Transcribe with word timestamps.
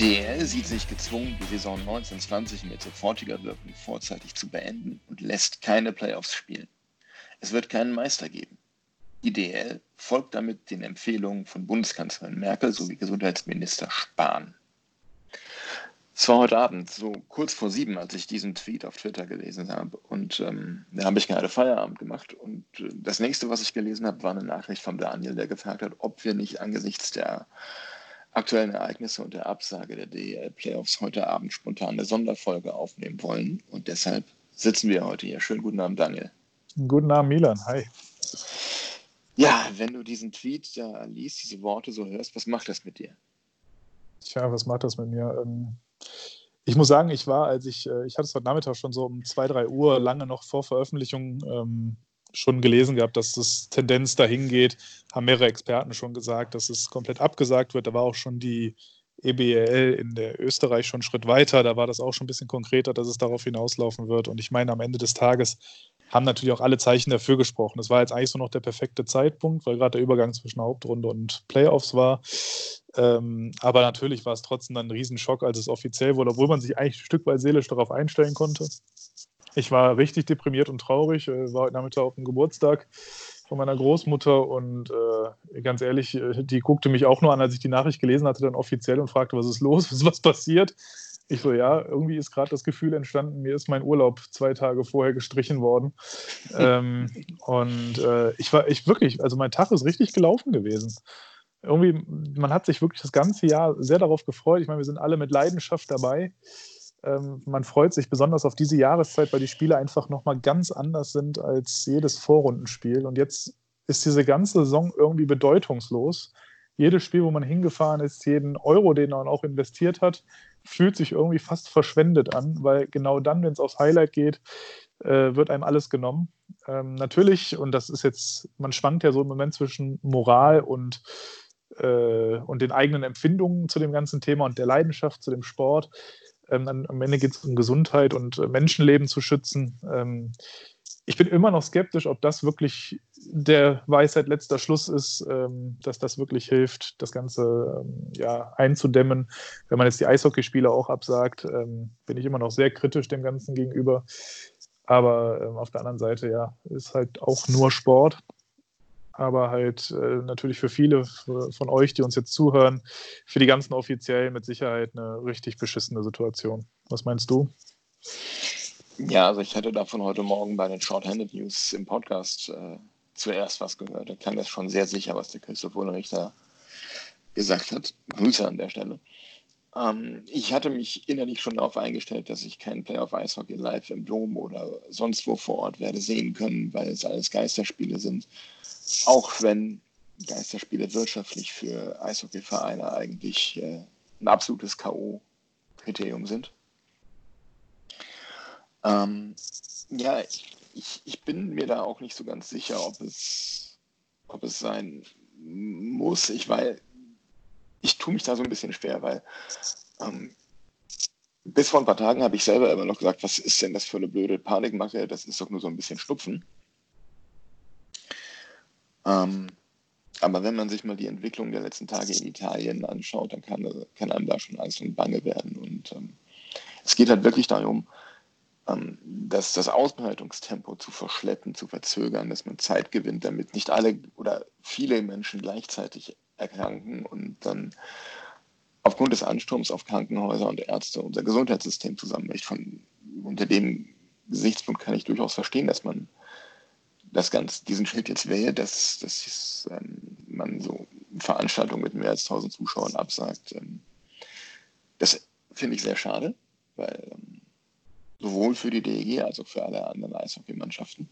DEL 0.00 0.46
sieht 0.46 0.66
sich 0.66 0.88
gezwungen, 0.88 1.36
die 1.38 1.44
Saison 1.44 1.78
1920 1.78 2.64
mit 2.64 2.80
sofortiger 2.80 3.42
Wirkung 3.42 3.74
vorzeitig 3.84 4.34
zu 4.34 4.48
beenden 4.48 4.98
und 5.08 5.20
lässt 5.20 5.60
keine 5.60 5.92
Playoffs 5.92 6.32
spielen. 6.32 6.68
Es 7.40 7.52
wird 7.52 7.68
keinen 7.68 7.92
Meister 7.92 8.30
geben. 8.30 8.56
Die 9.22 9.32
DEL 9.34 9.82
folgt 9.98 10.34
damit 10.34 10.70
den 10.70 10.82
Empfehlungen 10.82 11.44
von 11.44 11.66
Bundeskanzlerin 11.66 12.38
Merkel 12.38 12.72
sowie 12.72 12.96
Gesundheitsminister 12.96 13.90
Spahn. 13.90 14.54
Es 16.14 16.26
war 16.28 16.38
heute 16.38 16.56
Abend, 16.56 16.90
so 16.90 17.12
kurz 17.28 17.52
vor 17.52 17.68
sieben, 17.68 17.98
als 17.98 18.14
ich 18.14 18.26
diesen 18.26 18.54
Tweet 18.54 18.86
auf 18.86 18.96
Twitter 18.96 19.26
gelesen 19.26 19.70
habe. 19.70 19.98
Und 19.98 20.40
ähm, 20.40 20.86
da 20.92 21.04
habe 21.04 21.18
ich 21.18 21.28
gerade 21.28 21.50
Feierabend 21.50 21.98
gemacht. 21.98 22.32
Und 22.32 22.64
äh, 22.78 22.88
das 22.94 23.20
nächste, 23.20 23.50
was 23.50 23.60
ich 23.60 23.74
gelesen 23.74 24.06
habe, 24.06 24.22
war 24.22 24.30
eine 24.30 24.44
Nachricht 24.44 24.82
von 24.82 24.96
Daniel, 24.96 25.34
der 25.34 25.46
gefragt 25.46 25.82
hat, 25.82 25.92
ob 25.98 26.24
wir 26.24 26.32
nicht 26.32 26.62
angesichts 26.62 27.10
der 27.10 27.46
aktuellen 28.32 28.72
Ereignisse 28.72 29.22
und 29.22 29.34
der 29.34 29.46
Absage 29.46 29.96
der 29.96 30.06
DEL-Playoffs 30.06 31.00
heute 31.00 31.26
Abend 31.26 31.52
spontan 31.52 31.90
eine 31.90 32.04
Sonderfolge 32.04 32.74
aufnehmen 32.74 33.22
wollen. 33.22 33.62
Und 33.70 33.88
deshalb 33.88 34.24
sitzen 34.52 34.88
wir 34.88 35.04
heute 35.04 35.26
hier. 35.26 35.40
Schönen 35.40 35.62
guten 35.62 35.80
Abend, 35.80 35.98
Daniel. 35.98 36.30
Guten 36.86 37.10
Abend, 37.10 37.30
Milan. 37.30 37.58
Hi. 37.66 37.84
Ja, 39.36 39.68
wenn 39.76 39.94
du 39.94 40.02
diesen 40.02 40.32
Tweet 40.32 40.76
da 40.76 41.04
liest, 41.04 41.42
diese 41.42 41.62
Worte 41.62 41.92
so 41.92 42.06
hörst, 42.06 42.36
was 42.36 42.46
macht 42.46 42.68
das 42.68 42.84
mit 42.84 42.98
dir? 42.98 43.16
Tja, 44.20 44.52
was 44.52 44.66
macht 44.66 44.84
das 44.84 44.98
mit 44.98 45.08
mir? 45.08 45.42
Ähm, 45.42 45.76
ich 46.64 46.76
muss 46.76 46.88
sagen, 46.88 47.08
ich 47.08 47.26
war, 47.26 47.46
als 47.46 47.66
ich, 47.66 47.88
äh, 47.88 48.06
ich 48.06 48.16
hatte 48.18 48.26
es 48.26 48.34
heute 48.34 48.44
Nachmittag 48.44 48.76
schon 48.76 48.92
so 48.92 49.06
um 49.06 49.24
zwei, 49.24 49.46
drei 49.46 49.66
Uhr, 49.66 49.98
lange 49.98 50.26
noch 50.26 50.44
vor 50.44 50.62
Veröffentlichung, 50.62 51.42
ähm, 51.44 51.96
schon 52.32 52.60
gelesen 52.60 52.96
gehabt, 52.96 53.16
dass 53.16 53.32
das 53.32 53.68
Tendenz 53.70 54.16
dahin 54.16 54.48
geht, 54.48 54.76
haben 55.12 55.26
mehrere 55.26 55.46
Experten 55.46 55.94
schon 55.94 56.14
gesagt, 56.14 56.54
dass 56.54 56.70
es 56.70 56.90
komplett 56.90 57.20
abgesagt 57.20 57.74
wird. 57.74 57.86
Da 57.86 57.94
war 57.94 58.02
auch 58.02 58.14
schon 58.14 58.38
die 58.38 58.74
EBL 59.22 59.96
in 59.98 60.14
der 60.14 60.40
Österreich 60.40 60.86
schon 60.86 60.98
einen 60.98 61.02
Schritt 61.02 61.26
weiter. 61.26 61.62
Da 61.62 61.76
war 61.76 61.86
das 61.86 62.00
auch 62.00 62.12
schon 62.12 62.24
ein 62.24 62.28
bisschen 62.28 62.48
konkreter, 62.48 62.94
dass 62.94 63.06
es 63.06 63.18
darauf 63.18 63.44
hinauslaufen 63.44 64.08
wird. 64.08 64.28
Und 64.28 64.40
ich 64.40 64.50
meine, 64.50 64.72
am 64.72 64.80
Ende 64.80 64.98
des 64.98 65.14
Tages 65.14 65.58
haben 66.10 66.24
natürlich 66.24 66.52
auch 66.52 66.60
alle 66.60 66.78
Zeichen 66.78 67.10
dafür 67.10 67.36
gesprochen. 67.36 67.78
Das 67.78 67.88
war 67.88 68.00
jetzt 68.00 68.12
eigentlich 68.12 68.30
so 68.30 68.38
noch 68.38 68.48
der 68.48 68.60
perfekte 68.60 69.04
Zeitpunkt, 69.04 69.64
weil 69.66 69.76
gerade 69.76 69.92
der 69.92 70.00
Übergang 70.00 70.32
zwischen 70.32 70.60
Hauptrunde 70.60 71.08
und 71.08 71.44
Playoffs 71.48 71.94
war. 71.94 72.20
Ähm, 72.96 73.52
aber 73.60 73.82
natürlich 73.82 74.26
war 74.26 74.32
es 74.32 74.42
trotzdem 74.42 74.74
dann 74.74 74.88
ein 74.88 74.90
Riesenschock, 74.90 75.44
als 75.44 75.58
es 75.58 75.68
offiziell 75.68 76.16
wurde, 76.16 76.30
obwohl 76.30 76.48
man 76.48 76.60
sich 76.60 76.76
eigentlich 76.76 76.96
ein 76.96 77.04
Stück 77.04 77.26
weit 77.26 77.40
seelisch 77.40 77.68
darauf 77.68 77.92
einstellen 77.92 78.34
konnte. 78.34 78.66
Ich 79.54 79.70
war 79.70 79.96
richtig 79.96 80.26
deprimiert 80.26 80.68
und 80.68 80.80
traurig, 80.80 81.28
äh, 81.28 81.52
war 81.52 81.62
heute 81.62 81.74
Nachmittag 81.74 82.02
auf 82.02 82.14
dem 82.14 82.24
Geburtstag 82.24 82.86
von 83.48 83.58
meiner 83.58 83.74
Großmutter 83.74 84.46
und 84.46 84.90
äh, 84.90 85.62
ganz 85.62 85.80
ehrlich, 85.82 86.14
äh, 86.14 86.44
die 86.44 86.60
guckte 86.60 86.88
mich 86.88 87.04
auch 87.04 87.20
nur 87.20 87.32
an, 87.32 87.40
als 87.40 87.52
ich 87.52 87.58
die 87.58 87.68
Nachricht 87.68 88.00
gelesen 88.00 88.28
hatte, 88.28 88.42
dann 88.42 88.54
offiziell 88.54 89.00
und 89.00 89.10
fragte, 89.10 89.36
was 89.36 89.46
ist 89.46 89.60
los, 89.60 89.86
was 89.90 89.98
ist 89.98 90.04
was 90.04 90.20
passiert. 90.20 90.74
Ich 91.26 91.42
so, 91.42 91.52
ja, 91.52 91.84
irgendwie 91.84 92.16
ist 92.16 92.32
gerade 92.32 92.50
das 92.50 92.64
Gefühl 92.64 92.92
entstanden, 92.94 93.42
mir 93.42 93.54
ist 93.54 93.68
mein 93.68 93.82
Urlaub 93.82 94.20
zwei 94.30 94.54
Tage 94.54 94.84
vorher 94.84 95.14
gestrichen 95.14 95.60
worden. 95.60 95.94
ähm, 96.56 97.08
und 97.46 97.98
äh, 97.98 98.32
ich 98.38 98.52
war, 98.52 98.68
ich 98.68 98.86
wirklich, 98.86 99.22
also 99.22 99.36
mein 99.36 99.50
Tag 99.50 99.70
ist 99.72 99.84
richtig 99.84 100.12
gelaufen 100.12 100.52
gewesen. 100.52 100.94
Irgendwie, 101.62 102.02
man 102.38 102.52
hat 102.52 102.66
sich 102.66 102.80
wirklich 102.80 103.02
das 103.02 103.12
ganze 103.12 103.46
Jahr 103.46 103.76
sehr 103.82 103.98
darauf 103.98 104.24
gefreut. 104.24 104.62
Ich 104.62 104.68
meine, 104.68 104.78
wir 104.78 104.84
sind 104.84 104.98
alle 104.98 105.16
mit 105.16 105.30
Leidenschaft 105.30 105.90
dabei. 105.90 106.32
Ähm, 107.04 107.42
man 107.46 107.64
freut 107.64 107.94
sich 107.94 108.10
besonders 108.10 108.44
auf 108.44 108.54
diese 108.54 108.76
Jahreszeit, 108.76 109.32
weil 109.32 109.40
die 109.40 109.48
Spiele 109.48 109.76
einfach 109.76 110.08
nochmal 110.08 110.38
ganz 110.38 110.70
anders 110.70 111.12
sind 111.12 111.38
als 111.38 111.86
jedes 111.86 112.18
Vorrundenspiel. 112.18 113.06
Und 113.06 113.18
jetzt 113.18 113.54
ist 113.86 114.04
diese 114.04 114.24
ganze 114.24 114.60
Saison 114.60 114.92
irgendwie 114.96 115.26
bedeutungslos. 115.26 116.32
Jedes 116.76 117.02
Spiel, 117.02 117.24
wo 117.24 117.30
man 117.30 117.42
hingefahren 117.42 118.00
ist, 118.00 118.24
jeden 118.24 118.56
Euro, 118.56 118.94
den 118.94 119.10
man 119.10 119.28
auch 119.28 119.44
investiert 119.44 120.00
hat, 120.00 120.24
fühlt 120.64 120.96
sich 120.96 121.12
irgendwie 121.12 121.38
fast 121.38 121.68
verschwendet 121.68 122.34
an, 122.34 122.56
weil 122.60 122.86
genau 122.86 123.20
dann, 123.20 123.42
wenn 123.42 123.52
es 123.52 123.60
aufs 123.60 123.78
Highlight 123.78 124.12
geht, 124.12 124.40
äh, 125.00 125.34
wird 125.34 125.50
einem 125.50 125.62
alles 125.62 125.90
genommen. 125.90 126.28
Ähm, 126.66 126.94
natürlich, 126.94 127.56
und 127.58 127.72
das 127.72 127.88
ist 127.88 128.02
jetzt, 128.02 128.48
man 128.58 128.72
schwankt 128.72 129.02
ja 129.02 129.12
so 129.12 129.22
im 129.22 129.28
Moment 129.28 129.54
zwischen 129.54 129.98
Moral 130.02 130.60
und, 130.60 131.02
äh, 131.78 132.36
und 132.38 132.62
den 132.62 132.72
eigenen 132.72 133.02
Empfindungen 133.02 133.68
zu 133.68 133.78
dem 133.78 133.92
ganzen 133.92 134.20
Thema 134.20 134.44
und 134.44 134.58
der 134.58 134.66
Leidenschaft 134.66 135.22
zu 135.22 135.30
dem 135.30 135.42
Sport. 135.42 135.90
Ähm, 136.50 136.68
am 136.68 137.02
Ende 137.02 137.18
geht 137.18 137.32
es 137.32 137.44
um 137.44 137.54
Gesundheit 137.54 138.14
und 138.14 138.38
äh, 138.38 138.46
Menschenleben 138.46 139.06
zu 139.06 139.20
schützen. 139.20 139.78
Ähm, 139.92 140.32
ich 141.06 141.16
bin 141.16 141.26
immer 141.26 141.50
noch 141.50 141.62
skeptisch, 141.62 142.06
ob 142.06 142.20
das 142.20 142.44
wirklich 142.44 143.00
der 143.16 143.82
Weisheit 143.86 144.28
letzter 144.28 144.58
Schluss 144.58 144.88
ist, 144.88 145.26
ähm, 145.28 145.78
dass 145.82 145.98
das 145.98 146.18
wirklich 146.18 146.46
hilft, 146.46 147.00
das 147.02 147.12
Ganze 147.12 147.82
ähm, 147.82 148.12
ja, 148.14 148.52
einzudämmen. 148.56 149.30
Wenn 149.68 149.78
man 149.78 149.86
jetzt 149.86 150.00
die 150.00 150.06
Eishockeyspiele 150.06 150.70
auch 150.70 150.88
absagt, 150.88 151.44
ähm, 151.44 151.90
bin 152.06 152.16
ich 152.16 152.24
immer 152.24 152.38
noch 152.38 152.50
sehr 152.50 152.70
kritisch 152.70 153.08
dem 153.08 153.22
Ganzen 153.22 153.54
gegenüber. 153.54 154.04
Aber 154.84 155.40
ähm, 155.40 155.56
auf 155.56 155.70
der 155.70 155.80
anderen 155.80 155.98
Seite, 155.98 156.28
ja, 156.28 156.56
ist 156.64 156.94
halt 156.94 157.22
auch 157.22 157.48
nur 157.48 157.70
Sport 157.70 158.18
aber 159.12 159.50
halt 159.50 159.90
äh, 159.90 160.16
natürlich 160.22 160.58
für 160.58 160.68
viele 160.68 161.04
von 161.04 161.68
euch, 161.68 161.94
die 161.94 162.02
uns 162.02 162.14
jetzt 162.14 162.32
zuhören, 162.32 162.82
für 163.26 163.38
die 163.38 163.46
ganzen 163.46 163.74
Offiziellen 163.74 164.32
mit 164.32 164.44
Sicherheit 164.44 164.90
eine 164.96 165.24
richtig 165.24 165.56
beschissene 165.56 166.02
Situation. 166.02 166.66
Was 166.88 167.04
meinst 167.04 167.30
du? 167.30 167.48
Ja, 168.98 169.28
also 169.28 169.40
ich 169.40 169.56
hatte 169.56 169.72
davon 169.72 170.02
heute 170.02 170.22
Morgen 170.22 170.56
bei 170.56 170.68
den 170.68 170.80
Shorthanded 170.80 171.32
News 171.32 171.72
im 171.72 171.86
Podcast 171.86 172.50
äh, 172.50 172.78
zuerst 173.14 173.60
was 173.60 173.78
gehört. 173.78 174.10
Da 174.10 174.14
klang 174.14 174.36
das 174.36 174.48
schon 174.48 174.68
sehr 174.68 174.86
sicher, 174.86 175.14
was 175.14 175.30
der 175.30 175.40
Christoph 175.40 175.74
da 176.10 176.32
gesagt 177.34 177.72
hat. 177.72 177.94
Grüße 178.14 178.46
an 178.46 178.58
der 178.58 178.68
Stelle. 178.68 178.98
Ähm, 179.76 180.24
ich 180.26 180.52
hatte 180.52 180.70
mich 180.70 181.08
innerlich 181.08 181.40
schon 181.40 181.56
darauf 181.56 181.76
eingestellt, 181.76 182.28
dass 182.28 182.42
ich 182.42 182.58
keinen 182.58 182.84
Playoff 182.84 183.14
Eishockey 183.14 183.54
live 183.54 183.90
im 183.90 184.04
Dom 184.04 184.36
oder 184.36 184.80
sonst 184.88 185.26
wo 185.26 185.36
vor 185.36 185.58
Ort 185.60 185.80
werde 185.80 186.00
sehen 186.00 186.32
können, 186.32 186.72
weil 186.74 186.88
es 186.88 187.04
alles 187.04 187.30
Geisterspiele 187.30 187.98
sind. 187.98 188.26
Auch 189.06 189.42
wenn 189.42 189.80
Geisterspiele 190.26 190.92
wirtschaftlich 190.92 191.52
für 191.52 192.02
Eishockeyvereine 192.02 192.92
eigentlich 192.92 193.56
äh, 193.62 193.84
ein 194.20 194.28
absolutes 194.28 194.76
K.O.-Kriterium 194.76 196.26
sind. 196.26 196.52
Ähm, 198.84 199.34
ja, 199.90 200.22
ich, 200.74 201.02
ich 201.04 201.22
bin 201.22 201.50
mir 201.50 201.66
da 201.66 201.82
auch 201.82 202.00
nicht 202.00 202.16
so 202.16 202.24
ganz 202.24 202.48
sicher, 202.48 202.84
ob 202.86 203.00
es, 203.00 203.78
ob 204.28 204.44
es 204.44 204.58
sein 204.58 205.04
muss. 205.38 206.28
Ich, 206.30 206.48
weil, 206.48 206.80
ich 207.80 207.98
tue 207.98 208.14
mich 208.14 208.22
da 208.22 208.36
so 208.36 208.42
ein 208.42 208.48
bisschen 208.48 208.72
schwer, 208.72 209.02
weil 209.02 209.22
ähm, 210.00 210.34
bis 211.44 211.70
vor 211.70 211.80
ein 211.80 211.86
paar 211.86 211.96
Tagen 211.96 212.22
habe 212.22 212.36
ich 212.36 212.44
selber 212.44 212.70
immer 212.70 212.84
noch 212.84 212.98
gesagt, 212.98 213.22
was 213.22 213.38
ist 213.38 213.60
denn 213.62 213.72
das 213.72 213.84
für 213.84 213.96
eine 213.96 214.08
blöde 214.08 214.38
Panikmache? 214.38 215.08
Das 215.08 215.24
ist 215.24 215.40
doch 215.40 215.50
nur 215.50 215.60
so 215.60 215.68
ein 215.68 215.76
bisschen 215.76 215.98
Schnupfen. 215.98 216.44
Ähm, 219.06 219.48
aber 220.20 220.42
wenn 220.42 220.56
man 220.56 220.68
sich 220.68 220.84
mal 220.84 220.96
die 220.96 221.06
Entwicklung 221.06 221.50
der 221.52 221.62
letzten 221.62 221.86
Tage 221.86 222.12
in 222.12 222.26
Italien 222.26 222.84
anschaut, 222.84 223.32
dann 223.32 223.40
kann, 223.40 223.66
kann 223.94 224.12
einem 224.12 224.26
da 224.26 224.38
schon 224.38 224.58
Angst 224.58 224.80
und 224.80 224.94
Bange 224.94 225.24
werden. 225.24 225.56
Und 225.56 225.92
ähm, 225.92 226.14
es 226.84 226.94
geht 226.94 227.08
halt 227.08 227.24
wirklich 227.24 227.46
darum, 227.46 227.86
ähm, 228.68 228.98
dass 229.04 229.54
das 229.54 229.68
Ausbreitungstempo 229.68 230.76
zu 230.76 230.90
verschleppen, 230.90 231.54
zu 231.54 231.66
verzögern, 231.66 232.28
dass 232.28 232.44
man 232.44 232.58
Zeit 232.58 232.92
gewinnt, 232.92 233.24
damit 233.24 233.54
nicht 233.54 233.70
alle 233.70 233.98
oder 234.16 234.44
viele 234.62 235.00
Menschen 235.02 235.40
gleichzeitig 235.40 236.16
erkranken 236.36 237.06
und 237.06 237.36
dann 237.40 237.74
aufgrund 238.82 239.12
des 239.12 239.22
Ansturms 239.22 239.70
auf 239.70 239.84
Krankenhäuser 239.84 240.48
und 240.48 240.60
Ärzte 240.60 241.02
unser 241.02 241.22
Gesundheitssystem 241.22 241.96
zusammenbricht. 241.96 242.44
Von, 242.44 242.82
unter 243.22 243.46
dem 243.46 243.88
Gesichtspunkt 244.28 244.82
kann 244.82 244.94
ich 244.94 245.04
durchaus 245.04 245.34
verstehen, 245.34 245.66
dass 245.66 245.84
man 245.84 246.08
das 247.12 247.30
Ganze, 247.30 247.64
diesen 247.64 247.86
Schritt 247.86 248.08
jetzt 248.08 248.28
wäre, 248.28 248.52
dass, 248.52 248.98
dass 249.00 249.68
ähm, 249.70 250.16
man 250.28 250.60
so 250.60 250.86
Veranstaltungen 251.18 251.82
mit 251.82 251.94
mehr 251.94 252.10
als 252.10 252.24
1000 252.24 252.52
Zuschauern 252.52 252.94
absagt. 252.94 253.52
Ähm, 253.52 253.80
das 254.98 255.26
finde 255.52 255.76
ich 255.76 255.82
sehr 255.82 255.96
schade, 255.96 256.34
weil 256.76 257.10
ähm, 257.12 257.40
sowohl 258.20 258.54
für 258.54 258.70
die 258.70 258.82
DEG 258.82 259.22
als 259.22 259.40
auch 259.40 259.48
für 259.48 259.64
alle 259.64 259.86
anderen 259.86 260.14
Eishockeymannschaften, 260.14 261.08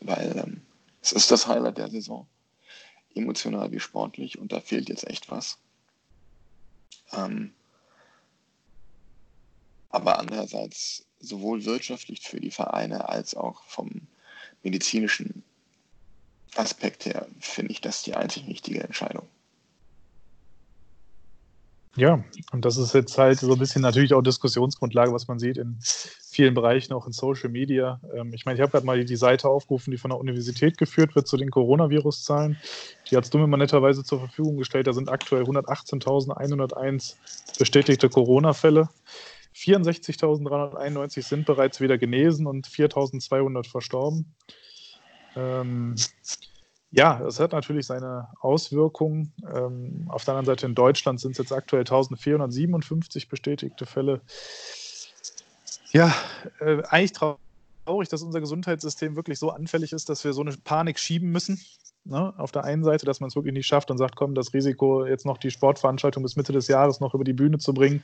weil 0.00 0.36
ähm, 0.36 0.62
es 1.02 1.12
ist 1.12 1.30
das 1.30 1.46
Highlight 1.46 1.78
der 1.78 1.90
Saison, 1.90 2.26
emotional 3.14 3.72
wie 3.72 3.80
sportlich 3.80 4.38
und 4.38 4.52
da 4.52 4.60
fehlt 4.60 4.88
jetzt 4.88 5.08
echt 5.08 5.30
was. 5.30 5.58
Ähm, 7.12 7.52
aber 9.90 10.18
andererseits 10.18 11.06
sowohl 11.20 11.64
wirtschaftlich 11.64 12.20
für 12.20 12.40
die 12.40 12.50
Vereine 12.50 13.08
als 13.08 13.34
auch 13.34 13.62
vom 13.64 14.06
medizinischen 14.64 15.44
Aspekt 16.56 17.06
her 17.06 17.26
finde 17.40 17.72
ich 17.72 17.80
das 17.80 18.02
die 18.02 18.14
einzig 18.14 18.46
richtige 18.46 18.82
Entscheidung. 18.82 19.28
Ja, 21.96 22.24
und 22.50 22.64
das 22.64 22.76
ist 22.76 22.92
jetzt 22.92 23.16
halt 23.18 23.38
so 23.38 23.52
ein 23.52 23.58
bisschen 23.58 23.82
natürlich 23.82 24.14
auch 24.14 24.22
Diskussionsgrundlage, 24.22 25.12
was 25.12 25.28
man 25.28 25.38
sieht 25.38 25.58
in 25.58 25.78
vielen 25.80 26.52
Bereichen, 26.52 26.92
auch 26.92 27.06
in 27.06 27.12
Social 27.12 27.50
Media. 27.50 28.00
Ähm, 28.12 28.32
ich 28.34 28.44
meine, 28.44 28.56
ich 28.56 28.62
habe 28.62 28.72
gerade 28.72 28.84
mal 28.84 29.04
die 29.04 29.16
Seite 29.16 29.48
aufgerufen, 29.48 29.92
die 29.92 29.96
von 29.96 30.10
der 30.10 30.18
Universität 30.18 30.76
geführt 30.76 31.14
wird 31.14 31.28
zu 31.28 31.36
den 31.36 31.50
Coronavirus-Zahlen. 31.50 32.58
Die 33.08 33.16
hat 33.16 33.24
es 33.24 33.30
dumm 33.30 33.44
immer 33.44 33.56
netterweise 33.56 34.02
zur 34.02 34.18
Verfügung 34.18 34.56
gestellt. 34.56 34.88
Da 34.88 34.92
sind 34.92 35.08
aktuell 35.08 35.44
118.101 35.44 37.14
bestätigte 37.60 38.08
Corona-Fälle. 38.08 38.88
64.391 39.54 41.22
sind 41.22 41.46
bereits 41.46 41.80
wieder 41.80 41.96
genesen 41.98 42.46
und 42.46 42.66
4.200 42.66 43.68
verstorben. 43.68 44.34
Ähm, 45.36 45.94
ja, 46.90 47.18
das 47.18 47.40
hat 47.40 47.52
natürlich 47.52 47.86
seine 47.86 48.28
Auswirkungen. 48.40 49.32
Ähm, 49.52 50.06
auf 50.08 50.24
der 50.24 50.34
anderen 50.34 50.56
Seite 50.56 50.66
in 50.66 50.74
Deutschland 50.74 51.20
sind 51.20 51.32
es 51.32 51.38
jetzt 51.38 51.52
aktuell 51.52 51.82
1457 51.82 53.28
bestätigte 53.28 53.86
Fälle. 53.86 54.20
Ja, 55.92 56.14
äh, 56.60 56.82
eigentlich 56.84 57.12
traurig, 57.12 58.08
dass 58.08 58.22
unser 58.22 58.40
Gesundheitssystem 58.40 59.16
wirklich 59.16 59.38
so 59.38 59.50
anfällig 59.50 59.92
ist, 59.92 60.08
dass 60.08 60.24
wir 60.24 60.32
so 60.32 60.42
eine 60.42 60.56
Panik 60.56 60.98
schieben 60.98 61.30
müssen. 61.30 61.60
Ne, 62.06 62.34
auf 62.36 62.52
der 62.52 62.64
einen 62.64 62.84
Seite, 62.84 63.06
dass 63.06 63.20
man 63.20 63.28
es 63.28 63.34
wirklich 63.34 63.54
nicht 63.54 63.66
schafft 63.66 63.90
und 63.90 63.96
sagt, 63.96 64.14
komm, 64.14 64.34
das 64.34 64.52
Risiko, 64.52 65.06
jetzt 65.06 65.24
noch 65.24 65.38
die 65.38 65.50
Sportveranstaltung 65.50 66.22
bis 66.22 66.36
Mitte 66.36 66.52
des 66.52 66.68
Jahres 66.68 67.00
noch 67.00 67.14
über 67.14 67.24
die 67.24 67.32
Bühne 67.32 67.56
zu 67.56 67.72
bringen 67.72 68.02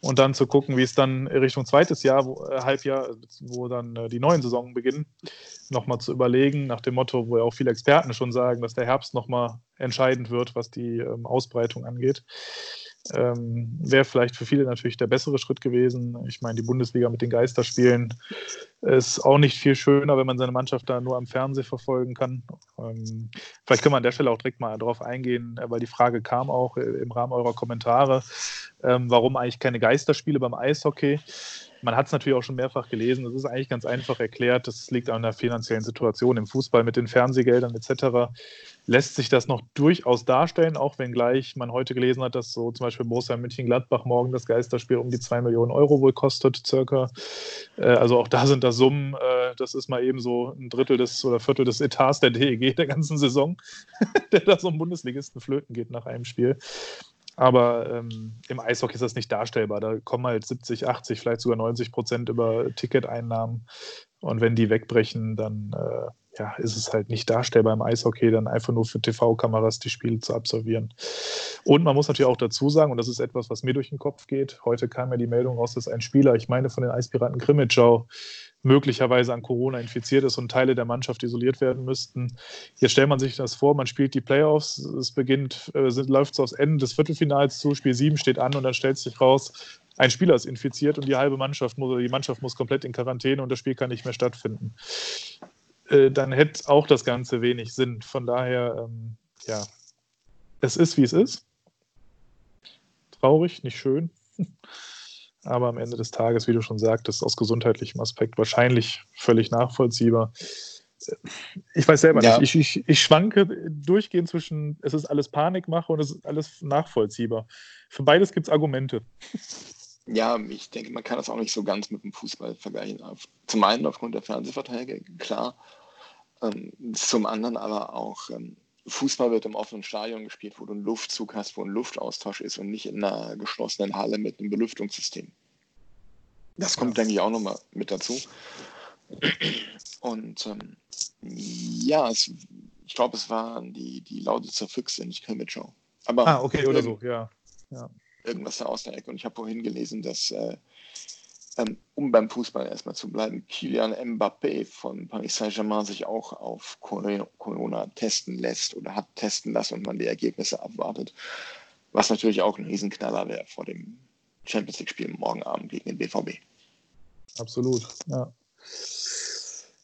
und 0.00 0.18
dann 0.18 0.32
zu 0.32 0.46
gucken, 0.46 0.78
wie 0.78 0.82
es 0.82 0.94
dann 0.94 1.26
Richtung 1.26 1.66
zweites 1.66 2.02
Jahr, 2.02 2.24
wo, 2.24 2.46
äh, 2.46 2.62
Halbjahr, 2.62 3.10
wo 3.40 3.68
dann 3.68 3.94
äh, 3.94 4.08
die 4.08 4.20
neuen 4.20 4.40
Saison 4.40 4.72
beginnen, 4.72 5.04
nochmal 5.68 5.98
zu 5.98 6.12
überlegen, 6.12 6.66
nach 6.66 6.80
dem 6.80 6.94
Motto, 6.94 7.28
wo 7.28 7.36
ja 7.36 7.44
auch 7.44 7.52
viele 7.52 7.70
Experten 7.70 8.14
schon 8.14 8.32
sagen, 8.32 8.62
dass 8.62 8.72
der 8.72 8.86
Herbst 8.86 9.12
nochmal 9.12 9.58
entscheidend 9.76 10.30
wird, 10.30 10.54
was 10.54 10.70
die 10.70 11.00
ähm, 11.00 11.26
Ausbreitung 11.26 11.84
angeht. 11.84 12.24
Ähm, 13.14 13.78
Wäre 13.80 14.04
vielleicht 14.04 14.36
für 14.36 14.46
viele 14.46 14.64
natürlich 14.64 14.96
der 14.96 15.06
bessere 15.06 15.38
Schritt 15.38 15.60
gewesen. 15.60 16.16
Ich 16.26 16.40
meine, 16.40 16.56
die 16.56 16.66
Bundesliga 16.66 17.08
mit 17.08 17.22
den 17.22 17.30
Geisterspielen 17.30 18.14
ist 18.82 19.20
auch 19.20 19.38
nicht 19.38 19.58
viel 19.58 19.74
schöner, 19.74 20.16
wenn 20.16 20.26
man 20.26 20.38
seine 20.38 20.52
Mannschaft 20.52 20.88
da 20.88 21.00
nur 21.00 21.16
am 21.16 21.26
Fernsehen 21.26 21.64
verfolgen 21.64 22.14
kann. 22.14 22.42
Ähm, 22.78 23.30
vielleicht 23.66 23.82
können 23.82 23.92
wir 23.92 23.98
an 23.98 24.02
der 24.02 24.12
Stelle 24.12 24.30
auch 24.30 24.38
direkt 24.38 24.60
mal 24.60 24.78
darauf 24.78 25.02
eingehen, 25.02 25.58
äh, 25.60 25.70
weil 25.70 25.80
die 25.80 25.86
Frage 25.86 26.22
kam 26.22 26.50
auch 26.50 26.76
äh, 26.76 26.82
im 26.82 27.10
Rahmen 27.10 27.32
eurer 27.32 27.54
Kommentare, 27.54 28.22
ähm, 28.82 29.10
warum 29.10 29.36
eigentlich 29.36 29.58
keine 29.58 29.80
Geisterspiele 29.80 30.38
beim 30.38 30.54
Eishockey? 30.54 31.18
Man 31.82 31.96
hat 31.96 32.06
es 32.06 32.12
natürlich 32.12 32.36
auch 32.36 32.42
schon 32.42 32.56
mehrfach 32.56 32.88
gelesen. 32.88 33.24
Das 33.24 33.34
ist 33.34 33.44
eigentlich 33.44 33.68
ganz 33.68 33.84
einfach 33.84 34.20
erklärt. 34.20 34.66
Das 34.66 34.90
liegt 34.90 35.10
an 35.10 35.22
der 35.22 35.32
finanziellen 35.32 35.82
Situation 35.82 36.36
im 36.36 36.46
Fußball 36.46 36.84
mit 36.84 36.96
den 36.96 37.06
Fernsehgeldern 37.06 37.74
etc. 37.74 38.32
Lässt 38.88 39.16
sich 39.16 39.28
das 39.28 39.48
noch 39.48 39.62
durchaus 39.74 40.24
darstellen, 40.24 40.76
auch 40.76 40.98
wenn 40.98 41.12
gleich 41.12 41.56
man 41.56 41.72
heute 41.72 41.94
gelesen 41.94 42.22
hat, 42.22 42.36
dass 42.36 42.52
so 42.52 42.70
zum 42.70 42.84
Beispiel 42.84 43.04
Borussia 43.04 43.36
München-Gladbach 43.36 44.04
morgen 44.04 44.32
das 44.32 44.46
Geisterspiel 44.46 44.98
um 44.98 45.10
die 45.10 45.18
2 45.18 45.42
Millionen 45.42 45.72
Euro 45.72 46.00
wohl 46.00 46.12
kostet, 46.12 46.64
circa. 46.64 47.10
Äh, 47.76 47.86
also 47.86 48.18
auch 48.18 48.28
da 48.28 48.46
sind 48.46 48.62
das 48.62 48.76
Summen. 48.76 49.14
Äh, 49.14 49.56
das 49.56 49.74
ist 49.74 49.88
mal 49.88 50.04
eben 50.04 50.20
so 50.20 50.54
ein 50.58 50.70
Drittel 50.70 50.96
des 50.96 51.24
oder 51.24 51.40
Viertel 51.40 51.64
des 51.64 51.80
Etats 51.80 52.20
der 52.20 52.30
DEG 52.30 52.76
der 52.76 52.86
ganzen 52.86 53.18
Saison, 53.18 53.56
der 54.32 54.40
da 54.40 54.58
so 54.58 54.68
einem 54.68 54.78
Bundesligisten 54.78 55.40
flöten 55.40 55.74
geht 55.74 55.90
nach 55.90 56.06
einem 56.06 56.24
Spiel. 56.24 56.56
Aber 57.36 57.90
ähm, 57.90 58.40
im 58.48 58.60
Eishockey 58.60 58.94
ist 58.94 59.02
das 59.02 59.14
nicht 59.14 59.30
darstellbar. 59.30 59.80
Da 59.80 59.98
kommen 60.00 60.26
halt 60.26 60.46
70, 60.46 60.88
80, 60.88 61.20
vielleicht 61.20 61.42
sogar 61.42 61.58
90 61.58 61.92
Prozent 61.92 62.28
über 62.30 62.74
Ticketeinnahmen. 62.74 63.66
Und 64.20 64.40
wenn 64.40 64.56
die 64.56 64.70
wegbrechen, 64.70 65.36
dann 65.36 65.70
äh, 65.76 66.10
ja, 66.38 66.54
ist 66.58 66.76
es 66.76 66.92
halt 66.92 67.08
nicht 67.08 67.28
darstellbar 67.30 67.72
im 67.72 67.82
Eishockey, 67.82 68.30
dann 68.30 68.46
einfach 68.46 68.72
nur 68.72 68.84
für 68.84 69.00
TV-Kameras 69.00 69.78
die 69.78 69.90
Spiele 69.90 70.20
zu 70.20 70.34
absolvieren. 70.34 70.92
Und 71.64 71.82
man 71.82 71.94
muss 71.94 72.08
natürlich 72.08 72.30
auch 72.30 72.36
dazu 72.36 72.68
sagen, 72.68 72.90
und 72.90 72.98
das 72.98 73.08
ist 73.08 73.20
etwas, 73.20 73.50
was 73.50 73.62
mir 73.62 73.74
durch 73.74 73.90
den 73.90 73.98
Kopf 73.98 74.26
geht, 74.26 74.60
heute 74.64 74.88
kam 74.88 75.10
ja 75.10 75.16
die 75.16 75.26
Meldung 75.26 75.58
raus, 75.58 75.74
dass 75.74 75.88
ein 75.88 76.00
Spieler, 76.00 76.34
ich 76.34 76.48
meine 76.48 76.70
von 76.70 76.82
den 76.82 76.90
Eispiraten 76.90 77.38
Krimitschau, 77.38 78.06
möglicherweise 78.62 79.32
an 79.32 79.42
Corona 79.42 79.78
infiziert 79.78 80.24
ist 80.24 80.38
und 80.38 80.50
Teile 80.50 80.74
der 80.74 80.84
Mannschaft 80.84 81.22
isoliert 81.22 81.60
werden 81.60 81.84
müssten. 81.84 82.36
Jetzt 82.76 82.92
stellt 82.92 83.08
man 83.08 83.18
sich 83.18 83.36
das 83.36 83.54
vor, 83.54 83.74
man 83.74 83.86
spielt 83.86 84.14
die 84.14 84.20
Playoffs, 84.20 84.78
es 84.78 85.12
beginnt, 85.12 85.70
äh, 85.74 85.88
läuft 85.88 86.34
es 86.34 86.40
aufs 86.40 86.52
Ende 86.52 86.78
des 86.78 86.92
Viertelfinals 86.92 87.60
zu, 87.60 87.74
Spiel 87.74 87.94
7 87.94 88.16
steht 88.16 88.38
an 88.38 88.54
und 88.54 88.64
dann 88.64 88.74
stellt 88.74 88.98
sich 88.98 89.20
raus, 89.20 89.80
ein 89.98 90.10
Spieler 90.10 90.34
ist 90.34 90.44
infiziert 90.44 90.98
und 90.98 91.08
die 91.08 91.16
halbe 91.16 91.36
Mannschaft 91.36 91.78
muss, 91.78 91.98
die 91.98 92.08
Mannschaft 92.08 92.42
muss 92.42 92.54
komplett 92.54 92.84
in 92.84 92.92
Quarantäne 92.92 93.42
und 93.42 93.48
das 93.48 93.58
Spiel 93.58 93.74
kann 93.74 93.88
nicht 93.88 94.04
mehr 94.04 94.14
stattfinden. 94.14 94.74
Äh, 95.88 96.10
dann 96.10 96.32
hätte 96.32 96.68
auch 96.68 96.86
das 96.86 97.04
Ganze 97.04 97.42
wenig 97.42 97.74
Sinn. 97.74 98.02
Von 98.02 98.26
daher, 98.26 98.86
ähm, 98.88 99.16
ja, 99.46 99.64
es 100.60 100.76
ist, 100.76 100.96
wie 100.96 101.02
es 101.02 101.12
ist. 101.12 101.46
Traurig, 103.20 103.62
nicht 103.62 103.78
schön. 103.78 104.10
Aber 105.44 105.68
am 105.68 105.78
Ende 105.78 105.96
des 105.96 106.10
Tages, 106.10 106.48
wie 106.48 106.52
du 106.52 106.60
schon 106.60 106.78
sagtest, 106.78 107.22
aus 107.22 107.36
gesundheitlichem 107.36 108.00
Aspekt 108.00 108.36
wahrscheinlich 108.36 109.04
völlig 109.14 109.50
nachvollziehbar. 109.52 110.32
Ich 111.74 111.86
weiß 111.86 112.00
selber 112.00 112.22
ja. 112.22 112.38
nicht. 112.38 112.54
Ich, 112.54 112.78
ich, 112.78 112.88
ich, 112.88 113.00
schwanke 113.00 113.46
durchgehend 113.70 114.28
zwischen, 114.28 114.78
es 114.82 114.92
ist 114.92 115.04
alles 115.04 115.28
Panikmache 115.28 115.92
und 115.92 116.00
es 116.00 116.10
ist 116.10 116.26
alles 116.26 116.62
nachvollziehbar. 116.62 117.46
Für 117.88 118.02
beides 118.02 118.32
gibt 118.32 118.48
es 118.48 118.52
Argumente. 118.52 119.02
Ja, 120.06 120.38
ich 120.38 120.70
denke, 120.70 120.90
man 120.90 121.04
kann 121.04 121.16
das 121.16 121.28
auch 121.28 121.36
nicht 121.36 121.52
so 121.52 121.64
ganz 121.64 121.90
mit 121.90 122.02
dem 122.02 122.12
Fußball 122.12 122.54
vergleichen. 122.54 123.00
Zum 123.46 123.64
einen 123.64 123.86
aufgrund 123.86 124.14
der 124.14 124.22
Fernsehverträge, 124.22 125.02
klar. 125.18 125.56
Ähm, 126.42 126.72
zum 126.94 127.26
anderen 127.26 127.56
aber 127.56 127.94
auch, 127.94 128.30
ähm, 128.30 128.56
Fußball 128.86 129.30
wird 129.30 129.46
im 129.46 129.54
offenen 129.54 129.82
Stadion 129.82 130.24
gespielt, 130.24 130.54
wo 130.58 130.66
du 130.66 130.72
einen 130.72 130.84
Luftzug 130.84 131.34
hast, 131.34 131.56
wo 131.56 131.64
ein 131.64 131.70
Luftaustausch 131.70 132.40
ist 132.40 132.58
und 132.58 132.70
nicht 132.70 132.86
in 132.86 133.02
einer 133.02 133.36
geschlossenen 133.36 133.96
Halle 133.96 134.18
mit 134.18 134.38
einem 134.38 134.50
Belüftungssystem. 134.50 135.32
Das 136.56 136.76
kommt, 136.76 136.96
ja. 136.96 137.02
denke 137.02 137.14
ich, 137.14 137.20
auch 137.20 137.30
nochmal 137.30 137.58
mit 137.72 137.90
dazu. 137.90 138.18
Und 140.00 140.46
ähm, 140.46 140.76
ja, 141.22 142.08
es, 142.10 142.30
ich 142.86 142.94
glaube, 142.94 143.16
es 143.16 143.28
waren 143.28 143.72
die, 143.72 144.00
die 144.02 144.20
Lausitzer 144.20 144.68
Füchse, 144.68 145.04
nicht. 145.04 145.26
Aber 146.04 146.26
ah, 146.26 146.42
okay, 146.42 146.66
oder 146.66 146.82
so, 146.82 146.98
ja. 147.02 147.28
ja 147.70 147.90
irgendwas 148.26 148.58
da 148.58 148.66
aus 148.66 148.82
der 148.82 148.96
Ecke. 148.96 149.10
Und 149.10 149.16
ich 149.16 149.24
habe 149.24 149.34
vorhin 149.34 149.62
gelesen, 149.62 150.02
dass, 150.02 150.30
äh, 150.30 150.56
ähm, 151.58 151.78
um 151.94 152.12
beim 152.12 152.28
Fußball 152.28 152.66
erstmal 152.66 152.94
zu 152.94 153.10
bleiben, 153.10 153.46
Kylian 153.48 153.94
Mbappé 153.94 154.66
von 154.66 155.08
Paris 155.08 155.36
Saint-Germain 155.36 155.84
sich 155.84 156.06
auch 156.06 156.32
auf 156.34 156.78
Corona 156.80 157.86
testen 157.94 158.38
lässt 158.38 158.76
oder 158.76 158.94
hat 158.94 159.06
testen 159.14 159.52
lassen 159.52 159.74
und 159.74 159.86
man 159.86 159.98
die 159.98 160.06
Ergebnisse 160.06 160.62
abwartet. 160.62 161.14
Was 161.92 162.10
natürlich 162.10 162.42
auch 162.42 162.58
ein 162.58 162.66
Riesenknaller 162.66 163.28
wäre 163.28 163.46
vor 163.46 163.64
dem 163.64 163.98
Champions 164.44 164.78
League-Spiel 164.78 165.14
morgen 165.18 165.42
Abend 165.42 165.70
gegen 165.70 165.88
den 165.88 165.98
BVB. 165.98 166.38
Absolut, 167.38 167.86
ja. 168.06 168.32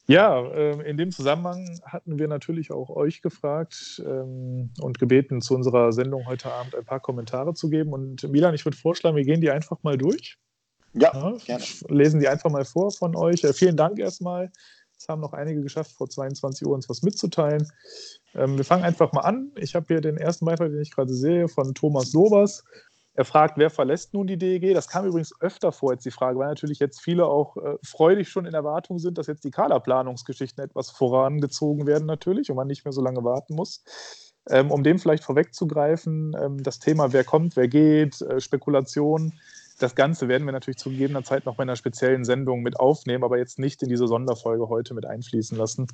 Ja, 0.09 0.45
ähm, 0.53 0.81
in 0.81 0.97
dem 0.97 1.13
Zusammenhang 1.13 1.81
hatten 1.85 2.19
wir 2.19 2.27
natürlich 2.29 2.73
auch 2.73 2.91
euch 2.91 3.23
gefragt 3.23 4.03
ähm, 4.05 4.71
und 4.81 4.99
gebeten, 4.99 5.41
zu 5.41 5.55
unserer 5.55 5.93
Sendung 5.93 6.27
heute 6.27 6.53
Abend 6.53 6.75
ein 6.75 6.85
paar 6.85 7.01
Kommentare 7.01 7.55
zu 7.55 7.71
geben. 7.71 7.93
Und 7.93 8.29
Milan, 8.29 8.55
ich 8.55 8.65
würde 8.65 8.77
vorschlagen, 8.77 9.17
wir 9.17 9.25
gehen 9.25 9.41
die 9.41 9.51
einfach 9.51 9.83
mal 9.83 9.97
durch. 9.97 10.39
Ja, 10.95 11.13
ja 11.15 11.37
gerne. 11.45 11.65
Lesen 11.89 12.21
die 12.21 12.29
einfach 12.29 12.51
mal 12.51 12.65
vor 12.65 12.91
von 12.91 13.17
euch. 13.17 13.43
Äh, 13.45 13.53
vielen 13.53 13.77
Dank 13.77 13.99
erstmal. 13.99 14.51
Es 14.99 15.09
haben 15.09 15.21
noch 15.21 15.33
einige 15.33 15.63
geschafft, 15.63 15.93
vor 15.93 16.09
22 16.09 16.67
Uhr 16.67 16.75
uns 16.75 16.89
was 16.89 17.03
mitzuteilen. 17.03 17.67
Ähm, 18.35 18.57
wir 18.57 18.65
fangen 18.65 18.85
einfach 18.85 19.13
mal 19.13 19.23
an. 19.23 19.51
Ich 19.57 19.75
habe 19.75 19.87
hier 19.89 20.01
den 20.01 20.17
ersten 20.17 20.45
Beitrag, 20.45 20.71
den 20.71 20.81
ich 20.81 20.93
gerade 20.93 21.13
sehe, 21.13 21.49
von 21.49 21.75
Thomas 21.75 22.13
Lobers. 22.13 22.63
Er 23.15 23.27
fragt, 23.27 23.59
wer 23.59 23.69
verlässt 23.69 24.15
nun 24.15 24.27
die 24.27 24.39
DEG? 24.39 24.73
Das 24.73 24.89
kam 24.89 25.05
übrigens 25.05 25.35
öfter 25.41 25.71
vor, 25.71 25.93
jetzt 25.93 26.07
die 26.07 26.11
Frage, 26.11 26.39
weil 26.39 26.49
natürlich 26.49 26.79
jetzt 26.79 27.03
viele 27.03 27.27
auch 27.27 27.57
äh, 27.59 27.77
freudig 27.85 28.29
schon 28.31 28.47
in 28.47 28.55
Erwartung 28.55 28.99
sind, 28.99 29.19
dass 29.19 29.27
jetzt 29.27 29.45
die 29.45 29.51
Kaderplanungsgeschichten 29.51 30.65
etwas 30.65 30.91
vorangezogen 30.91 31.87
werden, 31.87 32.07
natürlich, 32.07 32.51
und 32.51 32.57
man 32.57 32.69
nicht 32.69 32.87
mehr 32.87 32.93
so 32.93 33.03
lange 33.03 33.23
warten 33.23 33.55
muss. 33.55 33.85
Ähm, 34.49 34.71
um 34.71 34.83
dem 34.83 34.99
vielleicht 34.99 35.25
vorwegzugreifen, 35.25 36.35
ähm, 36.41 36.63
das 36.63 36.79
Thema, 36.79 37.13
wer 37.13 37.23
kommt, 37.23 37.55
wer 37.57 37.69
geht, 37.69 38.23
äh, 38.23 38.41
Spekulation, 38.41 39.35
das 39.83 39.95
Ganze 39.95 40.29
werden 40.29 40.45
wir 40.47 40.53
natürlich 40.53 40.79
zu 40.79 40.91
gegebener 40.91 41.25
Zeit 41.25 41.47
noch 41.47 41.57
bei 41.57 41.63
einer 41.63 41.77
speziellen 41.77 42.25
Sendung 42.25 42.63
mit 42.63 42.79
aufnehmen, 42.79 43.25
aber 43.25 43.39
jetzt 43.39 43.59
nicht 43.59 43.83
in 43.83 43.89
diese 43.89 44.07
Sonderfolge 44.07 44.69
heute 44.69 44.95
mit 44.95 45.05
einfließen 45.05 45.57
lassen, 45.59 45.89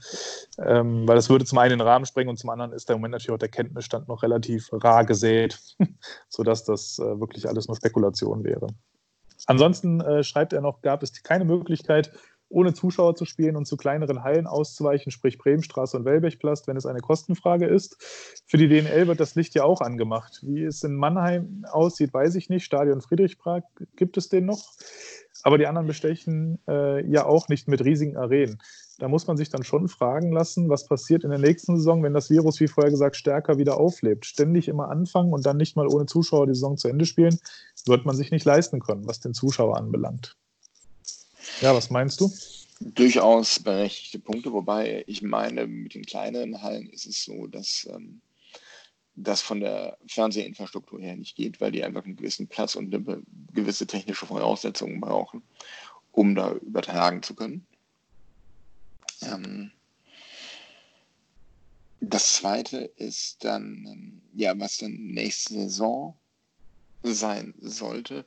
ähm, 0.58 1.08
weil 1.08 1.16
das 1.16 1.30
würde 1.30 1.44
zum 1.44 1.58
einen 1.58 1.78
den 1.78 1.86
Rahmen 1.86 2.04
sprengen 2.04 2.28
und 2.28 2.36
zum 2.36 2.50
anderen 2.50 2.72
ist 2.72 2.88
der 2.88 2.96
Moment 2.96 3.12
natürlich 3.12 3.34
auch 3.34 3.38
der 3.38 3.48
Kenntnisstand 3.48 4.08
noch 4.08 4.22
relativ 4.22 4.68
rar 4.72 5.04
gesät, 5.04 5.58
sodass 6.28 6.64
das 6.64 6.98
äh, 6.98 7.20
wirklich 7.20 7.48
alles 7.48 7.68
nur 7.68 7.76
Spekulation 7.76 8.44
wäre. 8.44 8.68
Ansonsten 9.46 10.00
äh, 10.00 10.24
schreibt 10.24 10.52
er 10.52 10.60
noch, 10.60 10.82
gab 10.82 11.02
es 11.02 11.22
keine 11.22 11.44
Möglichkeit, 11.44 12.10
ohne 12.48 12.74
Zuschauer 12.74 13.14
zu 13.14 13.24
spielen 13.24 13.56
und 13.56 13.66
zu 13.66 13.76
kleineren 13.76 14.22
Hallen 14.22 14.46
auszuweichen, 14.46 15.12
sprich 15.12 15.38
Bremenstraße 15.38 15.96
und 15.96 16.04
Wellbechplast, 16.04 16.66
wenn 16.66 16.76
es 16.76 16.86
eine 16.86 17.00
Kostenfrage 17.00 17.66
ist. 17.66 17.96
Für 18.46 18.56
die 18.56 18.68
DNL 18.68 19.06
wird 19.06 19.20
das 19.20 19.34
Licht 19.34 19.54
ja 19.54 19.64
auch 19.64 19.80
angemacht. 19.80 20.40
Wie 20.42 20.64
es 20.64 20.82
in 20.82 20.94
Mannheim 20.94 21.64
aussieht, 21.70 22.12
weiß 22.14 22.34
ich 22.36 22.48
nicht. 22.48 22.64
Stadion 22.64 23.00
Friedrichspark 23.00 23.64
gibt 23.96 24.16
es 24.16 24.28
den 24.28 24.46
noch. 24.46 24.72
Aber 25.42 25.58
die 25.58 25.66
anderen 25.66 25.86
bestechen 25.86 26.58
äh, 26.66 27.06
ja 27.08 27.26
auch 27.26 27.48
nicht 27.48 27.68
mit 27.68 27.84
riesigen 27.84 28.16
Arenen. 28.16 28.58
Da 28.98 29.06
muss 29.06 29.28
man 29.28 29.36
sich 29.36 29.48
dann 29.48 29.62
schon 29.62 29.86
fragen 29.86 30.32
lassen, 30.32 30.68
was 30.68 30.86
passiert 30.86 31.22
in 31.22 31.30
der 31.30 31.38
nächsten 31.38 31.76
Saison, 31.76 32.02
wenn 32.02 32.14
das 32.14 32.30
Virus, 32.30 32.58
wie 32.58 32.66
vorher 32.66 32.90
gesagt, 32.90 33.14
stärker 33.14 33.56
wieder 33.56 33.78
auflebt. 33.78 34.26
Ständig 34.26 34.66
immer 34.66 34.90
anfangen 34.90 35.32
und 35.32 35.46
dann 35.46 35.56
nicht 35.56 35.76
mal 35.76 35.86
ohne 35.86 36.06
Zuschauer 36.06 36.48
die 36.48 36.54
Saison 36.54 36.76
zu 36.76 36.88
Ende 36.88 37.06
spielen, 37.06 37.38
wird 37.86 38.04
man 38.06 38.16
sich 38.16 38.32
nicht 38.32 38.44
leisten 38.44 38.80
können, 38.80 39.06
was 39.06 39.20
den 39.20 39.34
Zuschauer 39.34 39.76
anbelangt. 39.76 40.36
Ja, 41.60 41.74
was 41.74 41.90
meinst 41.90 42.20
du? 42.20 42.32
Durchaus 42.80 43.58
berechtigte 43.58 44.20
Punkte, 44.20 44.52
wobei 44.52 45.02
ich 45.06 45.22
meine, 45.22 45.66
mit 45.66 45.94
den 45.94 46.04
kleineren 46.04 46.62
Hallen 46.62 46.88
ist 46.90 47.06
es 47.06 47.24
so, 47.24 47.48
dass 47.48 47.88
ähm, 47.92 48.20
das 49.16 49.42
von 49.42 49.60
der 49.60 49.98
Fernsehinfrastruktur 50.06 51.00
her 51.00 51.16
nicht 51.16 51.34
geht, 51.34 51.60
weil 51.60 51.72
die 51.72 51.82
einfach 51.82 52.04
einen 52.04 52.16
gewissen 52.16 52.46
Platz 52.46 52.76
und 52.76 52.94
eine 52.94 53.22
gewisse 53.52 53.86
technische 53.86 54.26
Voraussetzungen 54.26 55.00
brauchen, 55.00 55.42
um 56.12 56.36
da 56.36 56.52
übertragen 56.52 57.22
zu 57.22 57.34
können. 57.34 57.66
Ähm, 59.22 59.72
das 62.00 62.34
zweite 62.34 62.78
ist 62.96 63.44
dann, 63.44 63.84
ähm, 63.88 64.22
ja, 64.34 64.58
was 64.58 64.78
dann 64.78 64.92
nächste 64.92 65.54
Saison 65.54 66.16
sein 67.02 67.54
sollte, 67.60 68.24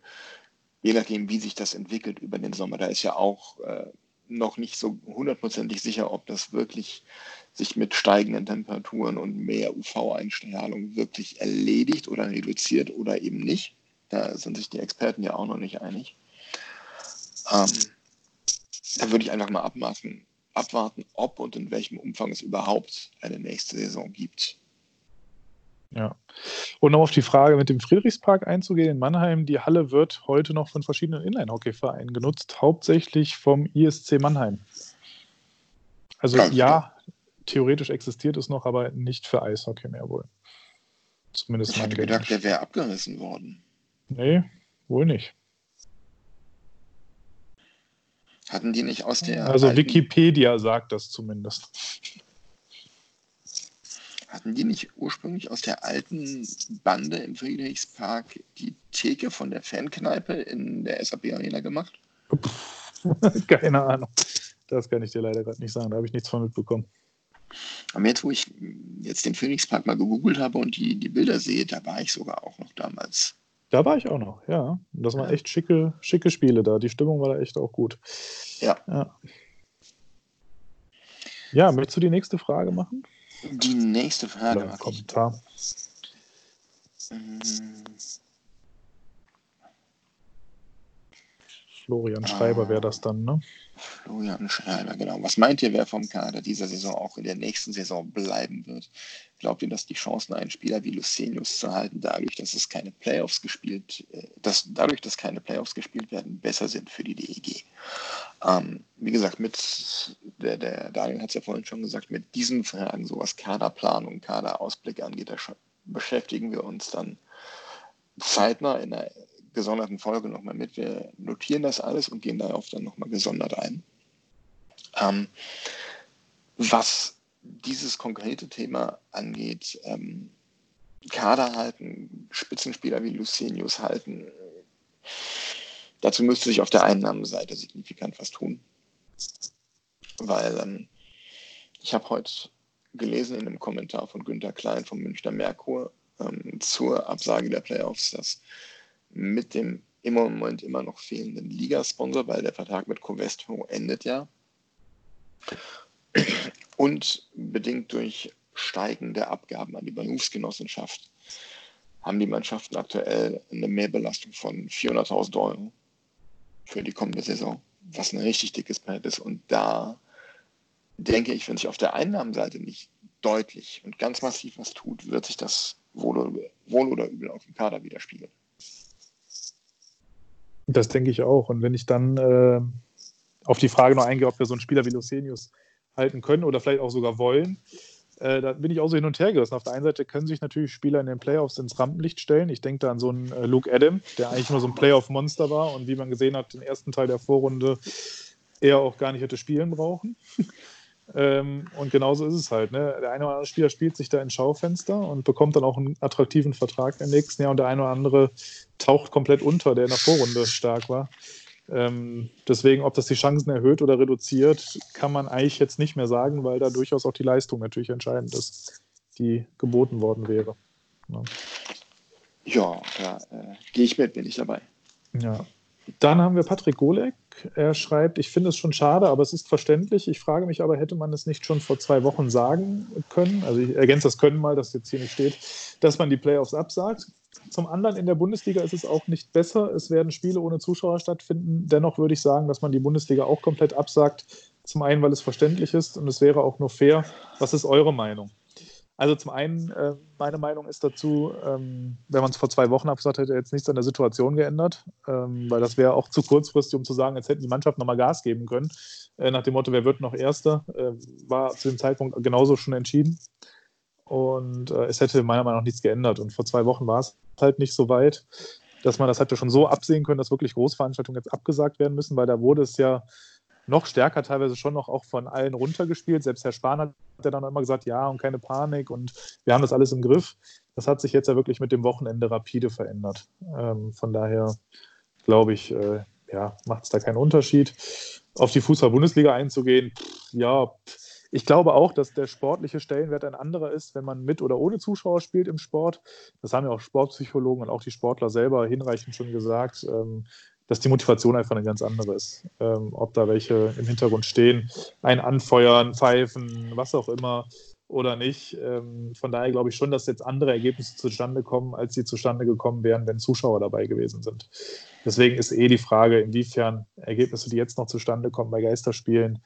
je 0.81 0.93
nachdem, 0.93 1.29
wie 1.29 1.39
sich 1.39 1.55
das 1.55 1.73
entwickelt 1.73 2.19
über 2.19 2.39
den 2.39 2.53
Sommer. 2.53 2.77
Da 2.77 2.87
ist 2.87 3.03
ja 3.03 3.15
auch 3.15 3.59
äh, 3.59 3.85
noch 4.27 4.57
nicht 4.57 4.77
so 4.77 4.97
hundertprozentig 5.05 5.81
sicher, 5.81 6.11
ob 6.11 6.25
das 6.25 6.53
wirklich 6.53 7.03
sich 7.53 7.75
mit 7.75 7.93
steigenden 7.93 8.45
Temperaturen 8.45 9.17
und 9.17 9.37
mehr 9.37 9.75
UV-Einstrahlung 9.75 10.95
wirklich 10.95 11.41
erledigt 11.41 12.07
oder 12.07 12.29
reduziert 12.29 12.91
oder 12.91 13.21
eben 13.21 13.39
nicht. 13.39 13.75
Da 14.09 14.37
sind 14.37 14.57
sich 14.57 14.69
die 14.69 14.79
Experten 14.79 15.23
ja 15.23 15.35
auch 15.35 15.45
noch 15.45 15.57
nicht 15.57 15.81
einig. 15.81 16.15
Ähm, 17.51 17.69
da 18.97 19.11
würde 19.11 19.23
ich 19.23 19.31
einfach 19.31 19.49
mal 19.49 19.61
abmachen, 19.61 20.25
abwarten, 20.53 21.05
ob 21.13 21.39
und 21.39 21.55
in 21.55 21.71
welchem 21.71 21.97
Umfang 21.97 22.31
es 22.31 22.41
überhaupt 22.41 23.11
eine 23.21 23.39
nächste 23.39 23.77
Saison 23.77 24.11
gibt. 24.11 24.57
Ja. 25.93 26.15
Und 26.79 26.95
um 26.95 27.01
auf 27.01 27.11
die 27.11 27.21
Frage 27.21 27.57
mit 27.57 27.69
dem 27.69 27.79
Friedrichspark 27.79 28.47
einzugehen 28.47 28.91
in 28.91 28.99
Mannheim, 28.99 29.45
die 29.45 29.59
Halle 29.59 29.91
wird 29.91 30.23
heute 30.27 30.53
noch 30.53 30.69
von 30.69 30.83
verschiedenen 30.83 31.23
Inline-Hockey-Vereinen 31.23 32.13
genutzt, 32.13 32.61
hauptsächlich 32.61 33.35
vom 33.35 33.65
ISC 33.73 34.19
Mannheim. 34.19 34.59
Also 36.19 36.37
ja, 36.37 36.47
ja, 36.51 36.95
theoretisch 37.45 37.89
existiert 37.89 38.37
es 38.37 38.47
noch, 38.47 38.65
aber 38.65 38.91
nicht 38.91 39.27
für 39.27 39.41
Eishockey 39.41 39.89
mehr 39.89 40.07
wohl. 40.07 40.23
Zumindest 41.33 41.75
ich 41.75 41.81
hätte 41.81 41.95
gedacht, 41.95 42.29
der 42.29 42.43
wäre 42.43 42.59
abgerissen 42.59 43.19
worden. 43.19 43.61
Nee, 44.09 44.43
wohl 44.87 45.05
nicht. 45.05 45.33
Hatten 48.49 48.73
die 48.73 48.83
nicht 48.83 49.05
aus 49.05 49.21
der. 49.21 49.47
Also 49.47 49.67
alten, 49.67 49.77
Wikipedia 49.77 50.59
sagt 50.59 50.91
das 50.91 51.09
zumindest. 51.09 51.69
Hatten 54.31 54.55
die 54.55 54.63
nicht 54.63 54.87
ursprünglich 54.95 55.51
aus 55.51 55.59
der 55.59 55.83
alten 55.83 56.47
Bande 56.85 57.17
im 57.17 57.35
Friedrichspark 57.35 58.39
die 58.57 58.75
Theke 58.93 59.29
von 59.29 59.51
der 59.51 59.61
Fankneipe 59.61 60.31
in 60.31 60.85
der 60.85 61.03
SAP 61.03 61.33
Arena 61.33 61.59
gemacht? 61.59 61.99
Keine 63.47 63.83
Ahnung. 63.83 64.07
Das 64.67 64.89
kann 64.89 65.03
ich 65.03 65.11
dir 65.11 65.21
leider 65.21 65.43
gerade 65.43 65.59
nicht 65.59 65.73
sagen. 65.73 65.89
Da 65.89 65.97
habe 65.97 66.07
ich 66.07 66.13
nichts 66.13 66.29
von 66.29 66.43
mitbekommen. 66.43 66.85
Aber 67.93 68.07
jetzt, 68.07 68.23
wo 68.23 68.31
ich 68.31 68.49
jetzt 69.01 69.25
den 69.25 69.35
Phoenixpark 69.35 69.85
mal 69.85 69.97
gegoogelt 69.97 70.39
habe 70.39 70.59
und 70.59 70.77
die, 70.77 70.95
die 70.97 71.09
Bilder 71.09 71.37
sehe, 71.37 71.65
da 71.65 71.85
war 71.85 71.99
ich 71.99 72.13
sogar 72.13 72.47
auch 72.47 72.57
noch 72.57 72.71
damals. 72.71 73.35
Da 73.69 73.83
war 73.83 73.97
ich 73.97 74.07
auch 74.07 74.17
noch, 74.17 74.47
ja. 74.47 74.79
Das 74.93 75.13
waren 75.15 75.29
echt 75.29 75.49
schicke, 75.49 75.91
schicke 75.99 76.31
Spiele 76.31 76.63
da. 76.63 76.79
Die 76.79 76.87
Stimmung 76.87 77.19
war 77.19 77.35
da 77.35 77.41
echt 77.41 77.57
auch 77.57 77.73
gut. 77.73 77.99
Ja. 78.61 78.77
Ja, 78.87 79.13
ja 81.51 81.71
möchtest 81.73 81.97
du 81.97 82.01
die 82.01 82.09
nächste 82.09 82.37
Frage 82.37 82.71
machen? 82.71 83.03
Die 83.43 83.73
nächste 83.73 84.27
Frage. 84.29 84.63
Oder 84.65 84.77
Kommentar. 84.77 85.41
Ähm, 87.11 87.39
Florian 91.85 92.25
Schreiber 92.27 92.69
wäre 92.69 92.81
das 92.81 93.01
dann, 93.01 93.23
ne? 93.23 93.41
Florian 93.81 94.47
Schreiber, 94.49 94.95
genau. 94.95 95.21
Was 95.23 95.37
meint 95.37 95.61
ihr, 95.61 95.73
wer 95.73 95.85
vom 95.85 96.07
Kader 96.07 96.41
dieser 96.41 96.67
Saison 96.67 96.93
auch 96.93 97.17
in 97.17 97.23
der 97.23 97.35
nächsten 97.35 97.73
Saison 97.73 98.09
bleiben 98.11 98.65
wird? 98.67 98.89
Glaubt 99.39 99.63
ihr, 99.63 99.69
dass 99.69 99.87
die 99.87 99.95
Chancen, 99.95 100.33
einen 100.33 100.51
Spieler 100.51 100.83
wie 100.83 100.91
Lucenius 100.91 101.57
zu 101.57 101.71
halten, 101.71 101.99
dadurch, 101.99 102.35
dass 102.35 102.53
es 102.53 102.69
keine 102.69 102.91
Playoffs 102.91 103.41
gespielt, 103.41 104.05
äh, 104.11 104.27
dass 104.41 104.65
dadurch, 104.71 105.01
dass 105.01 105.17
keine 105.17 105.41
Playoffs 105.41 105.73
gespielt 105.73 106.11
werden, 106.11 106.39
besser 106.39 106.67
sind 106.67 106.89
für 106.89 107.03
die 107.03 107.15
DEG? 107.15 107.65
Ähm, 108.45 108.83
wie 108.97 109.11
gesagt, 109.11 109.39
mit 109.39 110.15
der, 110.37 110.57
der 110.57 110.91
Daniel 110.91 111.21
hat 111.21 111.29
es 111.29 111.35
ja 111.35 111.41
vorhin 111.41 111.65
schon 111.65 111.81
gesagt, 111.81 112.11
mit 112.11 112.35
diesen 112.35 112.63
Fragen, 112.63 113.05
so 113.05 113.17
was 113.17 113.35
Kaderplanung, 113.35 114.21
Kaderausblick 114.21 115.01
angeht, 115.01 115.29
da 115.29 115.37
beschäftigen 115.85 116.51
wir 116.51 116.63
uns 116.63 116.91
dann 116.91 117.17
zeitnah 118.19 118.77
in 118.77 118.93
einer 118.93 119.09
gesonderten 119.53 119.99
Folge 119.99 120.29
nochmal 120.29 120.55
mit. 120.55 120.77
Wir 120.77 121.11
notieren 121.17 121.63
das 121.63 121.79
alles 121.79 122.09
und 122.09 122.21
gehen 122.21 122.39
darauf 122.39 122.69
dann 122.69 122.83
nochmal 122.83 123.09
gesondert 123.09 123.57
ein. 123.57 123.83
Ähm, 124.99 125.27
was 126.57 127.15
dieses 127.41 127.97
konkrete 127.97 128.47
Thema 128.47 128.99
angeht, 129.11 129.79
ähm, 129.83 130.29
Kader 131.09 131.55
halten, 131.55 132.27
Spitzenspieler 132.31 133.03
wie 133.03 133.09
Lucenius 133.09 133.79
halten, 133.79 134.27
dazu 136.01 136.23
müsste 136.23 136.49
sich 136.49 136.61
auf 136.61 136.69
der 136.69 136.83
Einnahmenseite 136.83 137.55
signifikant 137.55 138.19
was 138.19 138.29
tun. 138.29 138.59
Weil 140.19 140.57
ähm, 140.59 140.87
ich 141.81 141.93
habe 141.93 142.07
heute 142.09 142.49
gelesen 142.93 143.39
in 143.39 143.47
einem 143.47 143.59
Kommentar 143.59 144.07
von 144.07 144.23
Günter 144.23 144.51
Klein 144.51 144.85
vom 144.85 144.99
Münchner 144.99 145.31
Merkur 145.31 145.91
ähm, 146.19 146.59
zur 146.59 147.09
Absage 147.09 147.49
der 147.49 147.61
Playoffs, 147.61 148.11
dass 148.11 148.41
mit 149.13 149.53
dem 149.53 149.81
im 150.03 150.15
Moment 150.15 150.63
immer 150.63 150.83
noch 150.83 150.97
fehlenden 150.97 151.49
Ligasponsor, 151.49 152.27
weil 152.27 152.41
der 152.41 152.53
Vertrag 152.53 152.87
mit 152.87 153.01
Covestro 153.01 153.65
endet 153.65 154.03
ja. 154.03 154.27
Und 156.77 157.27
bedingt 157.35 157.93
durch 157.93 158.31
steigende 158.53 159.27
Abgaben 159.27 159.75
an 159.77 159.85
die 159.85 159.91
Berufsgenossenschaft 159.91 161.11
haben 162.01 162.19
die 162.19 162.27
Mannschaften 162.27 162.77
aktuell 162.77 163.41
eine 163.51 163.67
Mehrbelastung 163.67 164.33
von 164.33 164.67
400.000 164.67 165.39
Euro 165.39 165.71
für 166.65 166.81
die 166.81 166.91
kommende 166.91 167.21
Saison, 167.21 167.61
was 167.81 168.11
ein 168.11 168.19
richtig 168.19 168.53
dickes 168.53 168.79
Brett 168.79 169.05
ist. 169.05 169.19
Und 169.19 169.41
da 169.47 169.99
denke 170.97 171.33
ich, 171.33 171.47
wenn 171.47 171.57
sich 171.57 171.67
auf 171.67 171.77
der 171.77 171.93
Einnahmenseite 171.93 172.59
nicht 172.59 172.89
deutlich 173.21 173.81
und 173.85 173.99
ganz 173.99 174.21
massiv 174.23 174.57
was 174.57 174.73
tut, 174.73 175.09
wird 175.11 175.27
sich 175.27 175.37
das 175.37 175.75
wohl 175.93 176.17
oder 176.17 177.07
übel 177.07 177.29
auf 177.29 177.45
dem 177.45 177.53
Kader 177.53 177.83
widerspiegeln. 177.83 178.31
Das 180.71 180.87
denke 180.87 181.11
ich 181.11 181.21
auch. 181.21 181.49
Und 181.49 181.61
wenn 181.61 181.73
ich 181.73 181.85
dann 181.85 182.17
äh, 182.17 182.61
auf 183.45 183.57
die 183.57 183.69
Frage 183.69 183.95
noch 183.95 184.05
eingehe, 184.05 184.27
ob 184.27 184.39
wir 184.39 184.45
so 184.45 184.53
einen 184.53 184.61
Spieler 184.61 184.85
wie 184.85 184.89
Lucenius 184.89 185.51
halten 185.95 186.21
können 186.21 186.43
oder 186.43 186.59
vielleicht 186.59 186.81
auch 186.81 186.89
sogar 186.89 187.17
wollen, 187.17 187.57
äh, 188.19 188.39
da 188.39 188.53
bin 188.53 188.71
ich 188.71 188.79
auch 188.79 188.87
so 188.87 188.95
hin 188.95 189.05
und 189.05 189.19
her 189.19 189.33
gerissen. 189.33 189.55
Auf 189.55 189.63
der 189.63 189.73
einen 189.73 189.83
Seite 189.83 190.05
können 190.05 190.27
sich 190.27 190.41
natürlich 190.41 190.71
Spieler 190.71 190.99
in 190.99 191.07
den 191.07 191.19
Playoffs 191.19 191.57
ins 191.57 191.79
Rampenlicht 191.79 192.19
stellen. 192.19 192.49
Ich 192.49 192.61
denke 192.61 192.79
da 192.79 192.91
an 192.91 192.99
so 192.99 193.09
einen 193.09 193.31
äh, 193.31 193.45
Luke 193.45 193.71
Adam, 193.73 194.01
der 194.17 194.29
eigentlich 194.29 194.49
nur 194.49 194.61
so 194.61 194.67
ein 194.67 194.75
Playoff-Monster 194.75 195.49
war 195.49 195.73
und 195.73 195.87
wie 195.87 195.95
man 195.95 196.09
gesehen 196.09 196.37
hat, 196.37 196.53
den 196.53 196.61
ersten 196.61 196.91
Teil 196.91 197.07
der 197.07 197.19
Vorrunde 197.19 197.77
eher 198.59 198.77
auch 198.77 198.97
gar 198.97 199.11
nicht 199.11 199.21
hätte 199.21 199.37
spielen 199.37 199.71
brauchen. 199.71 200.15
Ähm, 201.13 201.65
und 201.77 201.91
genauso 201.91 202.25
ist 202.25 202.33
es 202.33 202.51
halt. 202.51 202.71
Ne? 202.71 202.95
Der 203.01 203.11
eine 203.11 203.25
oder 203.25 203.33
andere 203.35 203.45
Spieler 203.45 203.69
spielt 203.69 203.97
sich 203.97 204.09
da 204.09 204.21
ins 204.21 204.33
Schaufenster 204.33 204.97
und 204.97 205.23
bekommt 205.23 205.55
dann 205.55 205.63
auch 205.63 205.77
einen 205.77 205.97
attraktiven 205.99 206.53
Vertrag 206.53 206.99
im 207.01 207.09
nächsten 207.09 207.41
Jahr 207.41 207.51
und 207.51 207.57
der 207.57 207.67
eine 207.67 207.81
oder 207.81 207.91
andere 207.91 208.31
taucht 208.77 209.11
komplett 209.11 209.41
unter, 209.41 209.75
der 209.75 209.85
in 209.85 209.89
der 209.89 209.97
Vorrunde 209.97 210.45
stark 210.45 210.89
war. 210.89 211.09
Ähm, 211.69 212.29
deswegen, 212.47 212.83
ob 212.83 212.93
das 212.93 213.05
die 213.05 213.13
Chancen 213.13 213.49
erhöht 213.49 213.81
oder 213.81 213.99
reduziert, 213.99 214.77
kann 214.93 215.11
man 215.11 215.27
eigentlich 215.27 215.59
jetzt 215.59 215.79
nicht 215.79 215.95
mehr 215.95 216.07
sagen, 216.07 216.43
weil 216.43 216.59
da 216.59 216.69
durchaus 216.69 217.05
auch 217.05 217.13
die 217.13 217.23
Leistung 217.23 217.59
natürlich 217.59 217.89
entscheidend 217.89 218.33
ist, 218.33 218.81
die 219.17 219.45
geboten 219.57 220.01
worden 220.01 220.27
wäre. 220.27 220.55
Ja, 221.07 221.21
ja 222.45 222.81
da 222.97 223.17
äh, 223.31 223.55
gehe 223.73 223.85
ich 223.85 223.97
mit, 223.97 224.13
bin 224.13 224.25
ich 224.25 224.35
dabei. 224.35 224.61
Ja. 225.21 225.45
Dann 225.99 226.21
haben 226.21 226.35
wir 226.35 226.43
Patrick 226.43 226.77
Golek. 226.77 227.13
Er 227.55 227.73
schreibt, 227.73 228.19
ich 228.19 228.29
finde 228.29 228.49
es 228.49 228.57
schon 228.57 228.73
schade, 228.73 229.07
aber 229.07 229.23
es 229.23 229.33
ist 229.33 229.47
verständlich. 229.47 230.07
Ich 230.07 230.19
frage 230.19 230.45
mich 230.45 230.61
aber, 230.61 230.77
hätte 230.77 230.95
man 230.95 231.11
es 231.13 231.25
nicht 231.25 231.45
schon 231.45 231.59
vor 231.59 231.79
zwei 231.79 232.03
Wochen 232.03 232.29
sagen 232.29 232.87
können? 233.09 233.43
Also 233.45 233.59
ich 233.59 233.75
ergänze 233.75 234.07
das 234.07 234.17
können 234.17 234.37
mal, 234.37 234.55
dass 234.55 234.73
jetzt 234.73 234.89
hier 234.89 234.99
nicht 234.99 235.13
steht, 235.13 235.37
dass 235.79 235.97
man 235.97 236.09
die 236.09 236.17
Playoffs 236.17 236.53
absagt. 236.53 237.07
Zum 237.49 237.67
anderen 237.67 237.97
in 237.97 238.05
der 238.05 238.15
Bundesliga 238.15 238.61
ist 238.61 238.73
es 238.73 238.85
auch 238.85 239.07
nicht 239.07 239.33
besser. 239.33 239.73
Es 239.73 239.89
werden 239.89 240.11
Spiele 240.11 240.39
ohne 240.39 240.59
Zuschauer 240.59 240.99
stattfinden. 240.99 241.67
Dennoch 241.67 241.97
würde 241.97 242.13
ich 242.13 242.21
sagen, 242.21 242.47
dass 242.47 242.61
man 242.61 242.71
die 242.71 242.79
Bundesliga 242.79 243.23
auch 243.23 243.41
komplett 243.41 243.73
absagt. 243.73 244.25
Zum 244.63 244.83
einen, 244.83 245.01
weil 245.01 245.11
es 245.11 245.21
verständlich 245.21 245.73
ist 245.73 245.97
und 245.97 246.07
es 246.07 246.21
wäre 246.21 246.43
auch 246.43 246.59
nur 246.59 246.69
fair. 246.69 247.03
Was 247.39 247.53
ist 247.53 247.65
eure 247.65 247.93
Meinung? 247.93 248.29
Also 249.01 249.15
zum 249.15 249.31
einen, 249.31 249.71
äh, 249.71 249.95
meine 250.19 250.37
Meinung 250.37 250.67
ist 250.67 250.83
dazu, 250.83 251.33
ähm, 251.43 251.97
wenn 252.07 252.21
man 252.21 252.29
es 252.29 252.37
vor 252.37 252.51
zwei 252.51 252.69
Wochen 252.69 252.87
abgesagt 252.87 253.17
hätte, 253.17 253.33
jetzt 253.33 253.51
nichts 253.51 253.67
an 253.67 253.73
der 253.73 253.81
Situation 253.81 254.35
geändert, 254.35 254.85
ähm, 255.07 255.49
weil 255.49 255.59
das 255.59 255.75
wäre 255.75 255.95
auch 255.95 256.07
zu 256.07 256.21
kurzfristig, 256.21 256.75
um 256.75 256.83
zu 256.83 256.93
sagen, 256.93 257.15
jetzt 257.15 257.27
hätten 257.27 257.41
die 257.41 257.47
Mannschaft 257.47 257.79
nochmal 257.79 257.97
Gas 257.97 258.21
geben 258.21 258.45
können. 258.45 258.69
Äh, 259.17 259.31
nach 259.31 259.41
dem 259.41 259.55
Motto, 259.55 259.71
wer 259.71 259.85
wird 259.85 260.01
noch 260.01 260.13
Erster, 260.13 260.63
äh, 260.75 260.91
war 261.27 261.49
zu 261.49 261.69
dem 261.69 261.79
Zeitpunkt 261.79 262.21
genauso 262.21 262.55
schon 262.57 262.75
entschieden. 262.75 263.17
Und 264.03 264.69
äh, 264.69 264.85
es 264.85 265.01
hätte 265.01 265.23
meiner 265.23 265.43
Meinung 265.43 265.61
nach 265.61 265.65
nichts 265.65 265.81
geändert. 265.81 266.19
Und 266.19 266.31
vor 266.31 266.45
zwei 266.45 266.65
Wochen 266.65 266.85
war 266.85 266.99
es 266.99 267.17
halt 267.41 267.57
nicht 267.57 267.73
so 267.73 267.89
weit, 267.89 268.27
dass 268.83 268.99
man 268.99 269.07
das 269.07 269.19
hätte 269.19 269.35
schon 269.35 269.49
so 269.49 269.67
absehen 269.67 270.03
können, 270.03 270.19
dass 270.19 270.29
wirklich 270.29 270.53
Großveranstaltungen 270.53 271.17
jetzt 271.17 271.33
abgesagt 271.33 271.79
werden 271.79 271.95
müssen, 271.95 272.15
weil 272.17 272.27
da 272.27 272.39
wurde 272.39 272.61
es 272.61 272.77
ja 272.77 273.01
noch 273.67 273.85
stärker 273.85 274.23
teilweise 274.23 274.55
schon 274.55 274.73
noch 274.73 274.89
auch 274.89 275.05
von 275.05 275.27
allen 275.27 275.53
runtergespielt. 275.53 276.23
Selbst 276.23 276.43
Herr 276.43 276.51
Spahn 276.51 276.79
hat 276.79 276.93
ja 277.23 277.31
dann 277.31 277.43
immer 277.43 277.59
gesagt, 277.59 277.85
ja, 277.85 278.07
und 278.07 278.21
keine 278.21 278.39
Panik 278.39 278.89
und 278.89 279.13
wir 279.45 279.53
haben 279.53 279.61
das 279.61 279.73
alles 279.73 279.91
im 279.91 280.01
Griff. 280.01 280.35
Das 280.75 280.87
hat 280.87 281.01
sich 281.01 281.13
jetzt 281.13 281.27
ja 281.27 281.35
wirklich 281.35 281.59
mit 281.59 281.71
dem 281.71 281.83
Wochenende 281.83 282.31
rapide 282.31 282.69
verändert. 282.69 283.27
Ähm, 283.55 283.93
von 283.93 284.13
daher 284.13 284.55
glaube 285.25 285.53
ich, 285.53 285.71
äh, 285.71 286.03
ja, 286.31 286.57
macht 286.65 286.83
es 286.83 286.89
da 286.89 286.99
keinen 286.99 287.17
Unterschied. 287.17 287.75
Auf 288.35 288.51
die 288.51 288.61
Fußball-Bundesliga 288.61 289.33
einzugehen, 289.33 289.91
pff, 289.97 290.33
ja, 290.33 290.67
pff, 290.67 290.97
ich 291.31 291.45
glaube 291.45 291.73
auch, 291.73 291.93
dass 291.93 292.13
der 292.13 292.27
sportliche 292.27 292.81
Stellenwert 292.81 293.23
ein 293.23 293.35
anderer 293.35 293.71
ist, 293.71 293.95
wenn 293.95 294.03
man 294.03 294.23
mit 294.23 294.41
oder 294.41 294.57
ohne 294.57 294.79
Zuschauer 294.79 295.21
spielt 295.21 295.47
im 295.47 295.57
Sport. 295.57 296.01
Das 296.41 296.51
haben 296.51 296.65
ja 296.65 296.71
auch 296.71 296.81
Sportpsychologen 296.81 297.63
und 297.63 297.69
auch 297.69 297.81
die 297.81 297.91
Sportler 297.91 298.29
selber 298.29 298.67
hinreichend 298.67 299.15
schon 299.15 299.31
gesagt. 299.31 299.85
Dass 300.71 300.79
die 300.79 300.87
Motivation 300.87 301.35
einfach 301.35 301.51
eine 301.51 301.65
ganz 301.65 301.81
andere 301.81 302.15
ist. 302.15 302.47
Ähm, 302.61 302.93
ob 302.93 303.13
da 303.13 303.27
welche 303.27 303.73
im 303.77 303.85
Hintergrund 303.87 304.23
stehen, 304.23 304.71
ein 305.01 305.19
Anfeuern, 305.19 305.93
Pfeifen, 305.93 306.71
was 306.75 306.95
auch 306.95 307.09
immer 307.09 307.45
oder 307.89 308.15
nicht. 308.15 308.57
Ähm, 308.57 309.11
von 309.13 309.33
daher 309.33 309.51
glaube 309.51 309.67
ich 309.67 309.75
schon, 309.75 309.91
dass 309.91 310.05
jetzt 310.05 310.25
andere 310.25 310.51
Ergebnisse 310.51 310.95
zustande 310.95 311.43
kommen, 311.43 311.75
als 311.75 311.95
sie 311.95 312.05
zustande 312.05 312.45
gekommen 312.45 312.85
wären, 312.85 313.05
wenn 313.05 313.19
Zuschauer 313.19 313.59
dabei 313.59 313.85
gewesen 313.85 314.23
sind. 314.23 314.49
Deswegen 315.03 315.37
ist 315.37 315.51
eh 315.51 315.67
die 315.67 315.77
Frage, 315.77 316.21
inwiefern 316.21 316.85
Ergebnisse, 316.95 317.49
die 317.49 317.57
jetzt 317.57 317.77
noch 317.77 317.87
zustande 317.87 318.31
kommen 318.31 318.49
bei 318.49 318.61
Geisterspielen, 318.61 319.43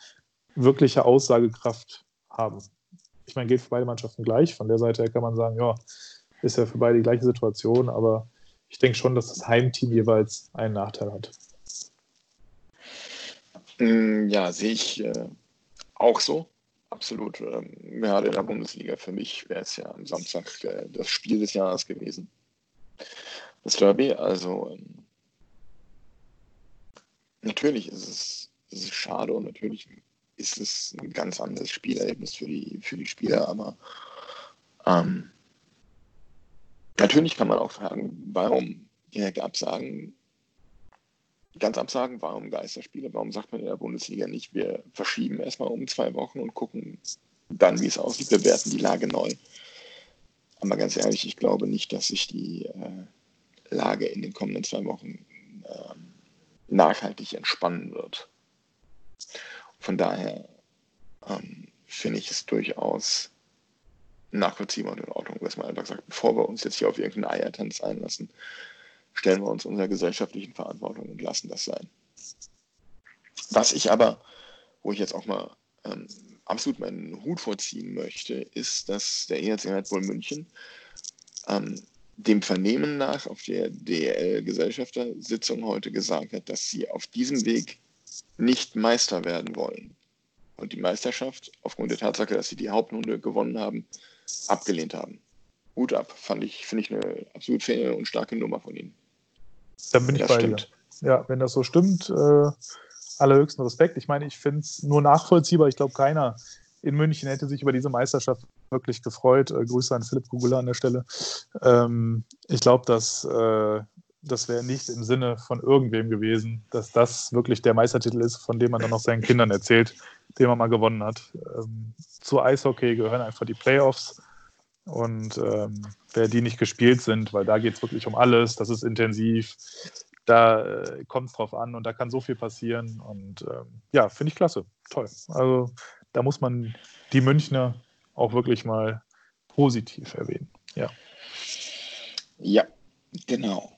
wirkliche 0.54 1.06
Aussagekraft 1.06 2.06
haben. 2.30 2.60
Ich 3.26 3.36
meine, 3.36 3.48
geht 3.48 3.62
für 3.62 3.70
beide 3.70 3.88
Mannschaften 3.88 4.24
gleich. 4.24 4.54
Von 4.54 4.68
der 4.68 4.78
Seite 4.78 5.02
her 5.02 5.12
kann 5.12 5.24
man 5.24 5.36
sagen, 5.36 5.58
ja, 5.58 5.74
ist 6.44 6.60
ja 6.60 6.68
für 6.68 6.78
beide 6.78 6.98
die 6.98 7.04
gleiche 7.04 7.26
Situation, 7.26 7.90
aber 7.90 8.28
ich 8.70 8.80
denke 8.80 8.98
schon, 8.98 9.16
dass 9.16 9.34
das 9.34 9.48
Heimteam 9.48 9.92
jeweils 9.92 10.50
einen 10.54 10.74
Nachteil 10.74 11.12
hat. 11.12 11.32
Mm, 13.80 14.28
ja, 14.30 14.52
sehe 14.52 14.72
ich 14.72 15.04
äh, 15.04 15.30
auch 15.96 16.20
so. 16.20 16.50
Absolut. 16.90 17.42
Ähm, 17.42 17.72
gerade 18.00 18.28
in 18.28 18.34
der 18.34 18.44
Bundesliga 18.44 18.96
für 18.96 19.12
mich 19.12 19.50
wäre 19.50 19.62
es 19.62 19.76
ja 19.76 19.94
am 19.94 20.06
Samstag 20.06 20.64
äh, 20.64 20.88
das 20.90 21.10
Spiel 21.10 21.40
des 21.40 21.54
Jahres 21.54 21.86
gewesen. 21.86 22.30
Das 23.64 23.76
Derby. 23.76 24.14
Also 24.14 24.72
ähm, 24.72 25.06
natürlich 27.42 27.90
ist 27.90 28.08
es, 28.08 28.52
ist 28.70 28.84
es 28.86 28.94
schade 28.94 29.34
und 29.34 29.46
natürlich 29.46 29.88
ist 30.38 30.60
es 30.60 30.96
ein 31.00 31.12
ganz 31.12 31.40
anderes 31.40 31.70
Spielerlebnis 31.70 32.36
für 32.36 32.46
die, 32.46 32.80
für 32.82 32.98
die 32.98 33.06
Spieler, 33.06 33.48
aber 33.48 33.78
ähm, 34.86 35.32
Natürlich 36.98 37.36
kann 37.36 37.48
man 37.48 37.60
auch 37.60 37.72
fragen, 37.72 38.30
warum 38.32 38.88
direkt 39.14 39.40
absagen, 39.40 40.16
ganz 41.60 41.78
absagen, 41.78 42.22
warum 42.22 42.50
Geisterspiele, 42.50 43.14
warum 43.14 43.32
sagt 43.32 43.52
man 43.52 43.62
in 43.62 43.68
der 43.68 43.78
Bundesliga 43.78 44.28
nicht, 44.28 44.54
wir 44.54 44.84
verschieben 44.94 45.40
erstmal 45.40 45.70
um 45.70 45.88
zwei 45.88 46.14
Wochen 46.14 46.40
und 46.40 46.54
gucken 46.54 47.00
dann, 47.50 47.80
wie 47.80 47.88
es 47.88 47.98
aussieht, 47.98 48.30
bewerten 48.30 48.72
die 48.72 48.78
Lage 48.78 49.08
neu. 49.08 49.30
Aber 50.62 50.78
ganz 50.78 50.98
ehrlich, 50.98 51.26
ich 51.26 51.36
glaube 51.36 51.68
nicht, 51.68 51.94
dass 51.94 52.08
sich 52.08 52.28
die 52.28 52.66
äh, 52.66 53.06
Lage 53.70 54.06
in 54.06 54.22
den 54.22 54.34
kommenden 54.34 54.64
zwei 54.64 54.84
Wochen 54.86 55.26
äh, 55.64 55.94
nachhaltig 56.68 57.34
entspannen 57.34 57.94
wird. 57.94 58.30
Von 59.80 59.98
daher 59.98 60.48
ähm, 61.28 61.68
finde 61.86 62.20
ich 62.20 62.32
es 62.32 62.46
durchaus 62.46 63.32
nachvollziehbar 64.40 64.94
und 64.94 65.02
in 65.02 65.12
Ordnung, 65.12 65.38
dass 65.42 65.58
man 65.58 65.68
einfach 65.68 65.86
sagt, 65.86 66.08
bevor 66.08 66.36
wir 66.36 66.48
uns 66.48 66.64
jetzt 66.64 66.78
hier 66.78 66.90
auf 66.90 66.98
irgendeinen 66.98 67.42
Eiertanz 67.42 67.82
einlassen, 67.82 68.30
stellen 69.14 69.42
wir 69.42 69.50
uns 69.50 69.66
unserer 69.66 69.88
gesellschaftlichen 69.88 70.54
Verantwortung 70.54 71.10
und 71.10 71.22
lassen 71.22 71.50
das 71.50 71.66
sein. 71.66 71.90
Was 73.52 73.74
ich 73.74 73.92
aber, 73.92 74.22
wo 74.84 74.92
ich 74.92 75.00
jetzt 75.00 75.14
auch 75.14 75.26
mal 75.26 75.52
ähm, 75.84 76.08
absolut 76.46 76.80
meinen 76.80 77.24
Hut 77.24 77.40
vorziehen 77.40 77.94
möchte, 77.94 78.34
ist, 78.54 78.90
dass 78.90 79.28
der 79.28 79.44
ERC 79.44 79.66
Red 79.66 79.90
Bull 79.90 80.02
München 80.02 80.48
ähm, 81.48 81.82
dem 82.18 82.42
Vernehmen 82.42 82.98
nach 82.98 83.28
auf 83.28 83.44
der 83.44 83.70
DL-Gesellschaftersitzung 83.70 85.66
heute 85.66 85.92
gesagt 85.92 86.34
hat, 86.34 86.50
dass 86.50 86.70
sie 86.70 86.90
auf 86.90 87.08
diesem 87.08 87.46
Weg 87.46 87.80
nicht 88.38 88.76
Meister 88.76 89.26
werden 89.26 89.56
wollen. 89.56 89.96
Und 90.58 90.72
die 90.72 90.80
Meisterschaft, 90.80 91.52
aufgrund 91.64 91.92
der 91.92 91.98
Tatsache, 91.98 92.34
dass 92.34 92.48
sie 92.48 92.56
die 92.56 92.70
Hauptrunde 92.70 93.20
gewonnen 93.20 93.60
haben, 93.60 93.86
abgelehnt 94.48 94.94
haben. 94.94 95.20
Hut 95.76 95.94
ab, 95.94 96.12
fand 96.16 96.44
ich, 96.44 96.66
finde 96.66 96.84
ich 96.84 96.92
eine 96.94 97.26
absolut 97.34 97.64
faire 97.64 97.96
und 97.96 98.08
starke 98.08 98.36
Nummer 98.36 98.60
von 98.60 98.76
ihnen. 98.76 98.94
Dann 99.92 100.06
bin 100.06 100.16
ich 100.16 100.26
bei 100.26 100.40
stimmt. 100.40 100.70
dir. 101.02 101.08
Ja, 101.08 101.26
wenn 101.28 101.40
das 101.40 101.52
so 101.52 101.64
stimmt, 101.64 102.10
äh, 102.10 102.50
allerhöchsten 103.20 103.64
Respekt. 103.64 103.98
Ich 103.98 104.08
meine, 104.08 104.26
ich 104.26 104.38
finde 104.38 104.60
es 104.60 104.84
nur 104.84 105.02
nachvollziehbar. 105.02 105.68
Ich 105.68 105.76
glaube, 105.76 105.94
keiner 105.94 106.36
in 106.82 106.96
München 106.96 107.28
hätte 107.28 107.48
sich 107.48 107.62
über 107.62 107.72
diese 107.72 107.90
Meisterschaft 107.90 108.44
wirklich 108.70 109.02
gefreut. 109.02 109.52
Äh, 109.52 109.66
Grüße 109.66 109.94
an 109.94 110.04
Philipp 110.04 110.30
Kugula 110.30 110.60
an 110.60 110.68
der 110.68 110.74
Stelle. 110.74 111.06
Ähm, 111.62 112.24
ich 112.48 112.62
glaube, 112.62 112.86
dass 112.86 113.26
äh, 113.26 113.82
das 114.26 114.50
wäre 114.50 114.64
nicht 114.64 114.90
im 114.90 115.04
Sinne 115.04 115.38
von 115.38 115.62
irgendwem 115.62 116.10
gewesen, 116.10 116.64
dass 116.72 116.92
das 116.92 117.32
wirklich 117.34 117.62
der 117.62 117.74
Meistertitel 117.74 118.22
ist, 118.22 118.38
von 118.38 118.60
dem 118.60 118.72
man 118.72 118.82
dann 118.82 118.90
noch 118.90 119.00
seinen 119.00 119.22
Kindern 119.22 119.52
erzählt, 119.52 119.96
den 120.40 120.48
man 120.48 120.58
mal 120.58 120.68
gewonnen 120.68 121.04
hat. 121.04 121.32
Ähm, 121.56 121.94
zu 121.98 122.42
Eishockey 122.42 122.96
gehören 122.96 123.22
einfach 123.22 123.46
die 123.46 123.54
Playoffs. 123.54 124.22
Und 124.86 125.38
ähm, 125.38 125.82
wer 126.14 126.28
die 126.28 126.42
nicht 126.42 126.60
gespielt 126.60 127.02
sind, 127.02 127.34
weil 127.34 127.46
da 127.46 127.58
geht 127.58 127.74
es 127.76 127.82
wirklich 127.82 128.06
um 128.06 128.16
alles, 128.16 128.56
das 128.56 128.70
ist 128.70 128.84
intensiv, 128.84 129.56
da 130.26 130.64
äh, 130.64 131.06
kommt 131.06 131.30
es 131.30 131.36
drauf 131.36 131.54
an 131.54 131.76
und 131.76 131.84
da 131.84 131.94
kann 131.94 132.10
so 132.10 132.22
viel 132.22 132.36
passieren. 132.36 133.00
Und 133.00 133.44
ähm, 133.44 133.82
ja, 133.92 134.10
finde 134.10 134.30
ich 134.30 134.36
klasse. 134.36 134.66
Toll. 134.90 135.10
Also 135.30 135.72
da 136.14 136.22
muss 136.22 136.42
man 136.42 136.76
die 137.14 137.22
Münchner 137.22 137.76
auch 138.14 138.34
wirklich 138.34 138.66
mal 138.66 139.02
positiv 139.48 140.14
erwähnen. 140.14 140.50
Ja. 140.76 140.90
Ja, 142.38 142.66
genau. 143.28 143.75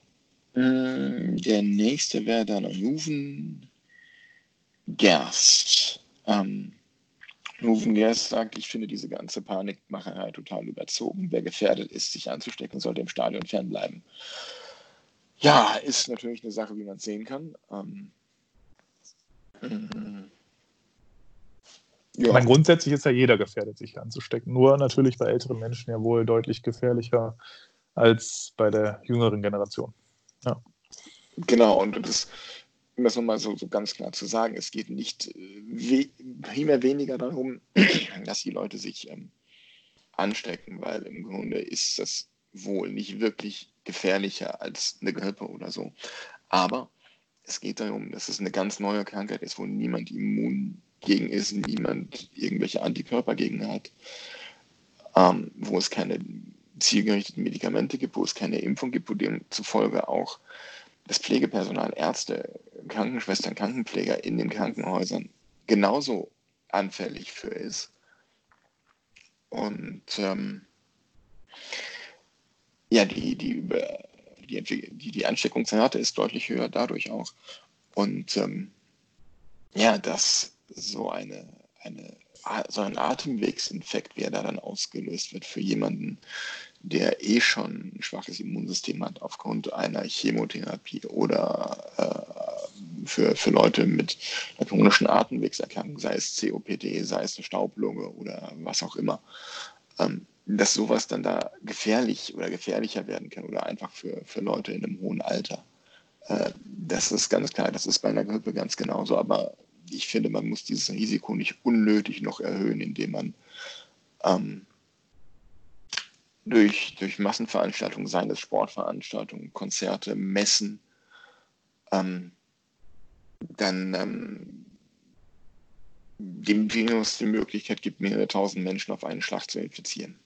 Mm, 0.58 1.36
der 1.36 1.62
nächste 1.62 2.26
wäre 2.26 2.44
dann 2.44 2.68
Juven 2.68 3.70
Gerst. 4.88 6.00
Ähm, 6.26 6.72
Rufen 7.62 7.94
Gerst 7.94 8.30
sagt, 8.30 8.58
ich 8.58 8.66
finde 8.66 8.88
diese 8.88 9.08
ganze 9.08 9.40
Panikmacherei 9.40 10.32
total 10.32 10.66
überzogen. 10.66 11.28
Wer 11.30 11.42
gefährdet 11.42 11.92
ist, 11.92 12.12
sich 12.12 12.28
anzustecken, 12.28 12.80
sollte 12.80 13.00
im 13.00 13.06
Stadion 13.06 13.46
fernbleiben. 13.46 14.02
Ja, 15.38 15.76
ist 15.76 16.08
natürlich 16.08 16.42
eine 16.42 16.50
Sache, 16.50 16.76
wie 16.76 16.84
man 16.84 16.98
sehen 16.98 17.24
kann. 17.24 17.54
Ähm, 17.70 18.10
ja. 22.16 22.32
Meine, 22.32 22.46
grundsätzlich 22.46 22.94
ist 22.94 23.04
ja 23.04 23.12
jeder 23.12 23.38
gefährdet, 23.38 23.78
sich 23.78 23.96
anzustecken. 24.00 24.52
Nur 24.52 24.76
natürlich 24.76 25.18
bei 25.18 25.26
älteren 25.26 25.60
Menschen 25.60 25.92
ja 25.92 26.02
wohl 26.02 26.26
deutlich 26.26 26.64
gefährlicher 26.64 27.38
als 27.94 28.52
bei 28.56 28.70
der 28.70 29.00
jüngeren 29.04 29.40
Generation. 29.40 29.94
Ja. 30.44 30.62
Genau, 31.36 31.80
und 31.80 32.06
das 32.06 32.28
um 32.98 33.04
das 33.04 33.14
nochmal 33.14 33.38
so, 33.38 33.56
so 33.56 33.68
ganz 33.68 33.94
klar 33.94 34.12
zu 34.12 34.26
sagen, 34.26 34.56
es 34.56 34.72
geht 34.72 34.90
nicht 34.90 35.28
äh, 35.28 36.08
primär 36.42 36.82
weniger 36.82 37.16
darum, 37.16 37.60
dass 38.24 38.42
die 38.42 38.50
Leute 38.50 38.76
sich 38.76 39.08
ähm, 39.08 39.30
anstecken, 40.12 40.80
weil 40.82 41.02
im 41.02 41.22
Grunde 41.22 41.58
ist 41.58 41.98
das 42.00 42.28
wohl 42.52 42.90
nicht 42.90 43.20
wirklich 43.20 43.72
gefährlicher 43.84 44.60
als 44.60 44.98
eine 45.00 45.12
Grippe 45.12 45.46
oder 45.48 45.70
so. 45.70 45.92
Aber 46.48 46.90
es 47.44 47.60
geht 47.60 47.78
darum, 47.78 48.10
dass 48.10 48.28
es 48.28 48.40
eine 48.40 48.50
ganz 48.50 48.80
neue 48.80 49.04
Krankheit 49.04 49.42
ist, 49.42 49.58
wo 49.58 49.64
niemand 49.64 50.10
immun 50.10 50.82
gegen 51.00 51.28
ist, 51.30 51.52
niemand 51.52 52.30
irgendwelche 52.34 52.82
Antikörper 52.82 53.36
gegen 53.36 53.66
hat, 53.68 53.92
ähm, 55.14 55.52
wo 55.54 55.78
es 55.78 55.88
keine 55.88 56.18
zielgerichteten 56.80 57.42
Medikamente 57.42 57.98
gibt, 57.98 58.16
wo 58.16 58.24
es 58.24 58.34
keine 58.34 58.58
Impfung 58.58 58.90
gibt, 58.90 59.08
wo 59.08 59.14
demzufolge 59.14 60.08
auch 60.08 60.38
das 61.06 61.18
Pflegepersonal, 61.18 61.92
Ärzte, 61.96 62.60
Krankenschwestern, 62.88 63.54
Krankenpfleger 63.54 64.24
in 64.24 64.38
den 64.38 64.50
Krankenhäusern 64.50 65.28
genauso 65.66 66.30
anfällig 66.68 67.32
für 67.32 67.48
ist. 67.48 67.90
Und 69.48 70.02
ähm, 70.18 70.66
ja, 72.90 73.04
die, 73.04 73.36
die, 73.36 73.62
die, 74.46 75.10
die 75.10 75.26
Ansteckungsrate 75.26 75.98
ist 75.98 76.18
deutlich 76.18 76.48
höher 76.48 76.68
dadurch 76.68 77.10
auch. 77.10 77.32
Und 77.94 78.36
ähm, 78.36 78.70
ja, 79.74 79.98
dass 79.98 80.52
so 80.68 81.10
eine, 81.10 81.48
eine 81.82 82.16
so 82.68 82.80
ein 82.82 82.96
Atemwegsinfekt, 82.96 84.16
wie 84.16 84.22
er 84.22 84.30
da 84.30 84.42
dann 84.42 84.58
ausgelöst 84.58 85.32
wird 85.32 85.44
für 85.44 85.60
jemanden, 85.60 86.18
der 86.80 87.24
eh 87.24 87.40
schon 87.40 87.92
ein 87.96 88.02
schwaches 88.02 88.40
Immunsystem 88.40 89.04
hat 89.04 89.20
aufgrund 89.22 89.72
einer 89.72 90.02
Chemotherapie 90.04 91.04
oder 91.06 91.76
äh, 91.96 93.06
für, 93.06 93.34
für 93.34 93.50
Leute 93.50 93.86
mit 93.86 94.16
einer 94.56 94.68
chronischen 94.68 95.06
Atemwegserkrankung, 95.06 95.98
sei 95.98 96.14
es 96.14 96.36
COPD, 96.40 97.02
sei 97.02 97.22
es 97.22 97.36
eine 97.36 97.44
Staublunge 97.44 98.08
oder 98.10 98.52
was 98.62 98.82
auch 98.82 98.96
immer, 98.96 99.20
ähm, 99.98 100.26
dass 100.46 100.74
sowas 100.74 101.06
dann 101.06 101.22
da 101.22 101.50
gefährlich 101.62 102.34
oder 102.34 102.48
gefährlicher 102.48 103.06
werden 103.06 103.28
kann 103.28 103.44
oder 103.44 103.66
einfach 103.66 103.90
für, 103.90 104.22
für 104.24 104.40
Leute 104.40 104.72
in 104.72 104.84
einem 104.84 105.00
hohen 105.00 105.20
Alter. 105.20 105.64
Äh, 106.28 106.52
das 106.64 107.12
ist 107.12 107.28
ganz 107.28 107.52
klar, 107.52 107.72
das 107.72 107.86
ist 107.86 107.98
bei 107.98 108.08
einer 108.08 108.24
Grippe 108.24 108.52
ganz 108.52 108.76
genauso, 108.76 109.18
aber 109.18 109.54
ich 109.90 110.06
finde, 110.06 110.30
man 110.30 110.48
muss 110.48 110.64
dieses 110.64 110.90
Risiko 110.90 111.34
nicht 111.34 111.56
unnötig 111.64 112.22
noch 112.22 112.40
erhöhen, 112.40 112.80
indem 112.80 113.10
man 113.12 113.34
ähm, 114.24 114.66
durch, 116.50 116.96
durch 116.96 117.18
Massenveranstaltungen, 117.18 118.06
seien 118.06 118.30
es 118.30 118.40
Sportveranstaltungen, 118.40 119.52
Konzerte, 119.52 120.14
Messen, 120.14 120.80
ähm, 121.92 122.32
dann 123.56 123.94
ähm, 123.94 124.66
dem 126.18 126.72
Virus 126.72 127.18
die 127.18 127.26
Möglichkeit 127.26 127.82
gibt, 127.82 128.00
mehrere 128.00 128.26
tausend 128.26 128.64
Menschen 128.64 128.92
auf 128.92 129.04
einen 129.04 129.22
Schlag 129.22 129.50
zu 129.50 129.60
infizieren. 129.60 130.18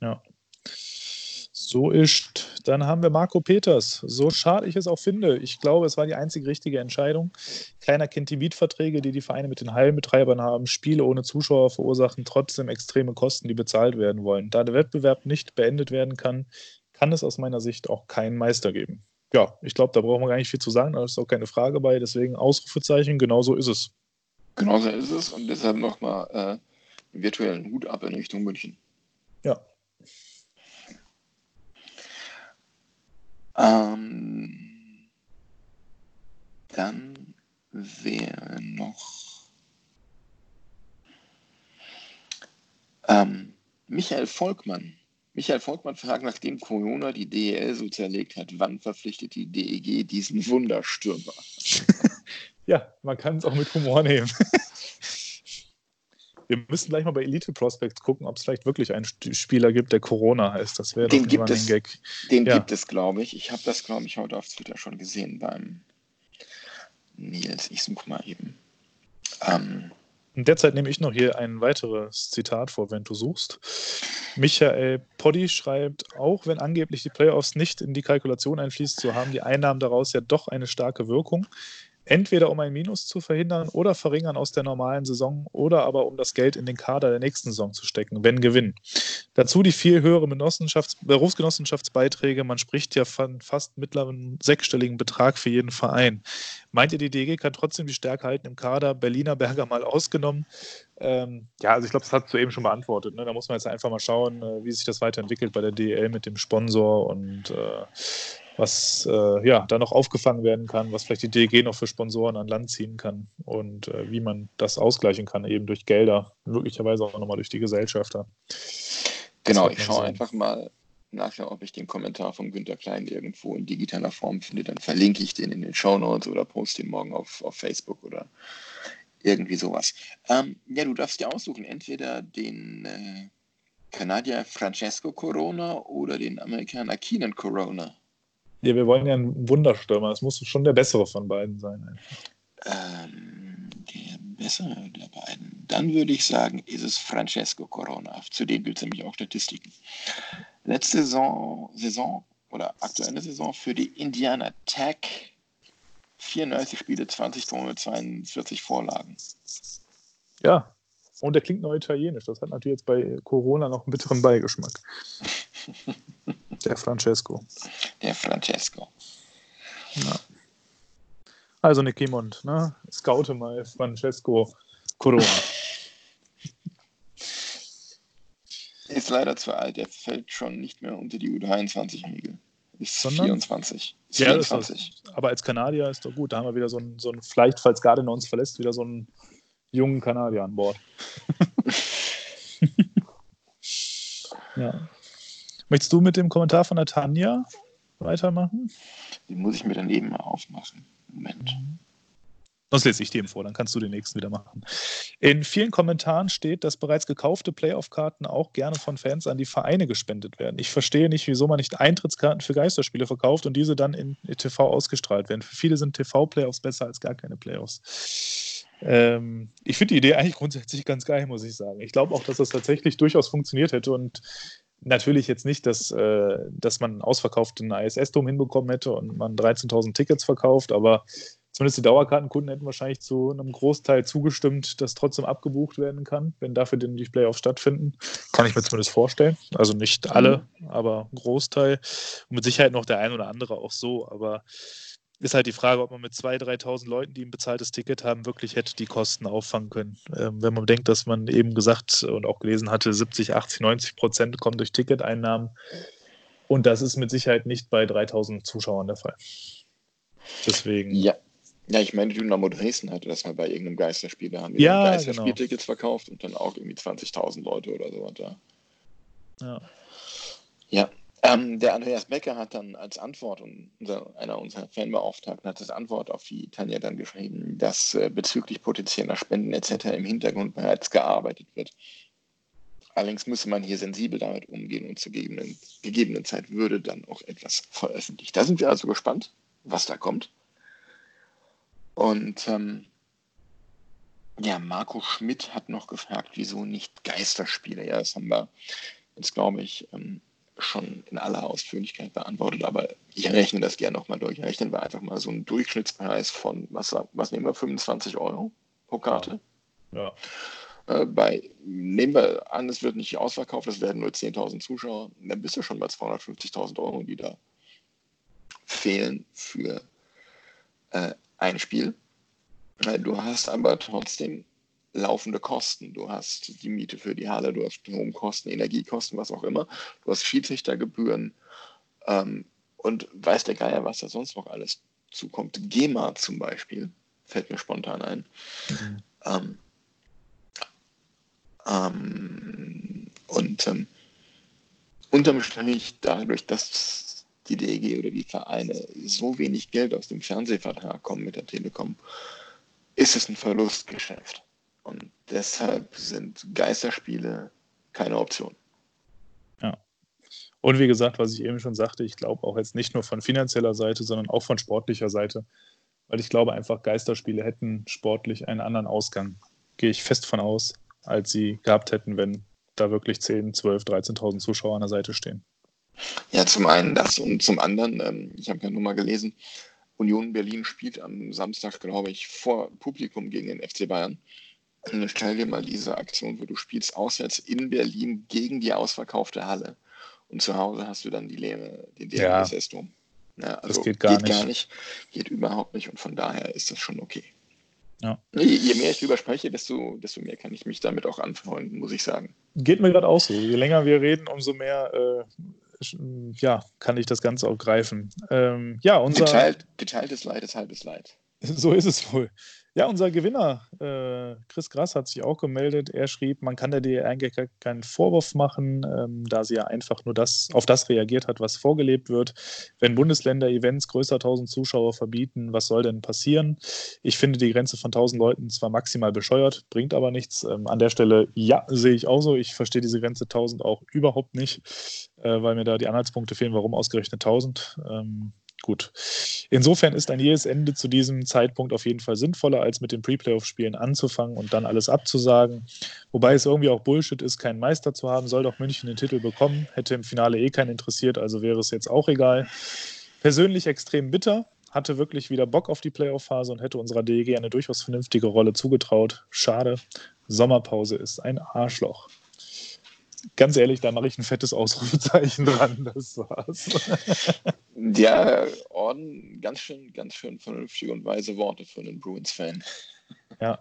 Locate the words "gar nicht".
20.28-20.50, 394.32-394.68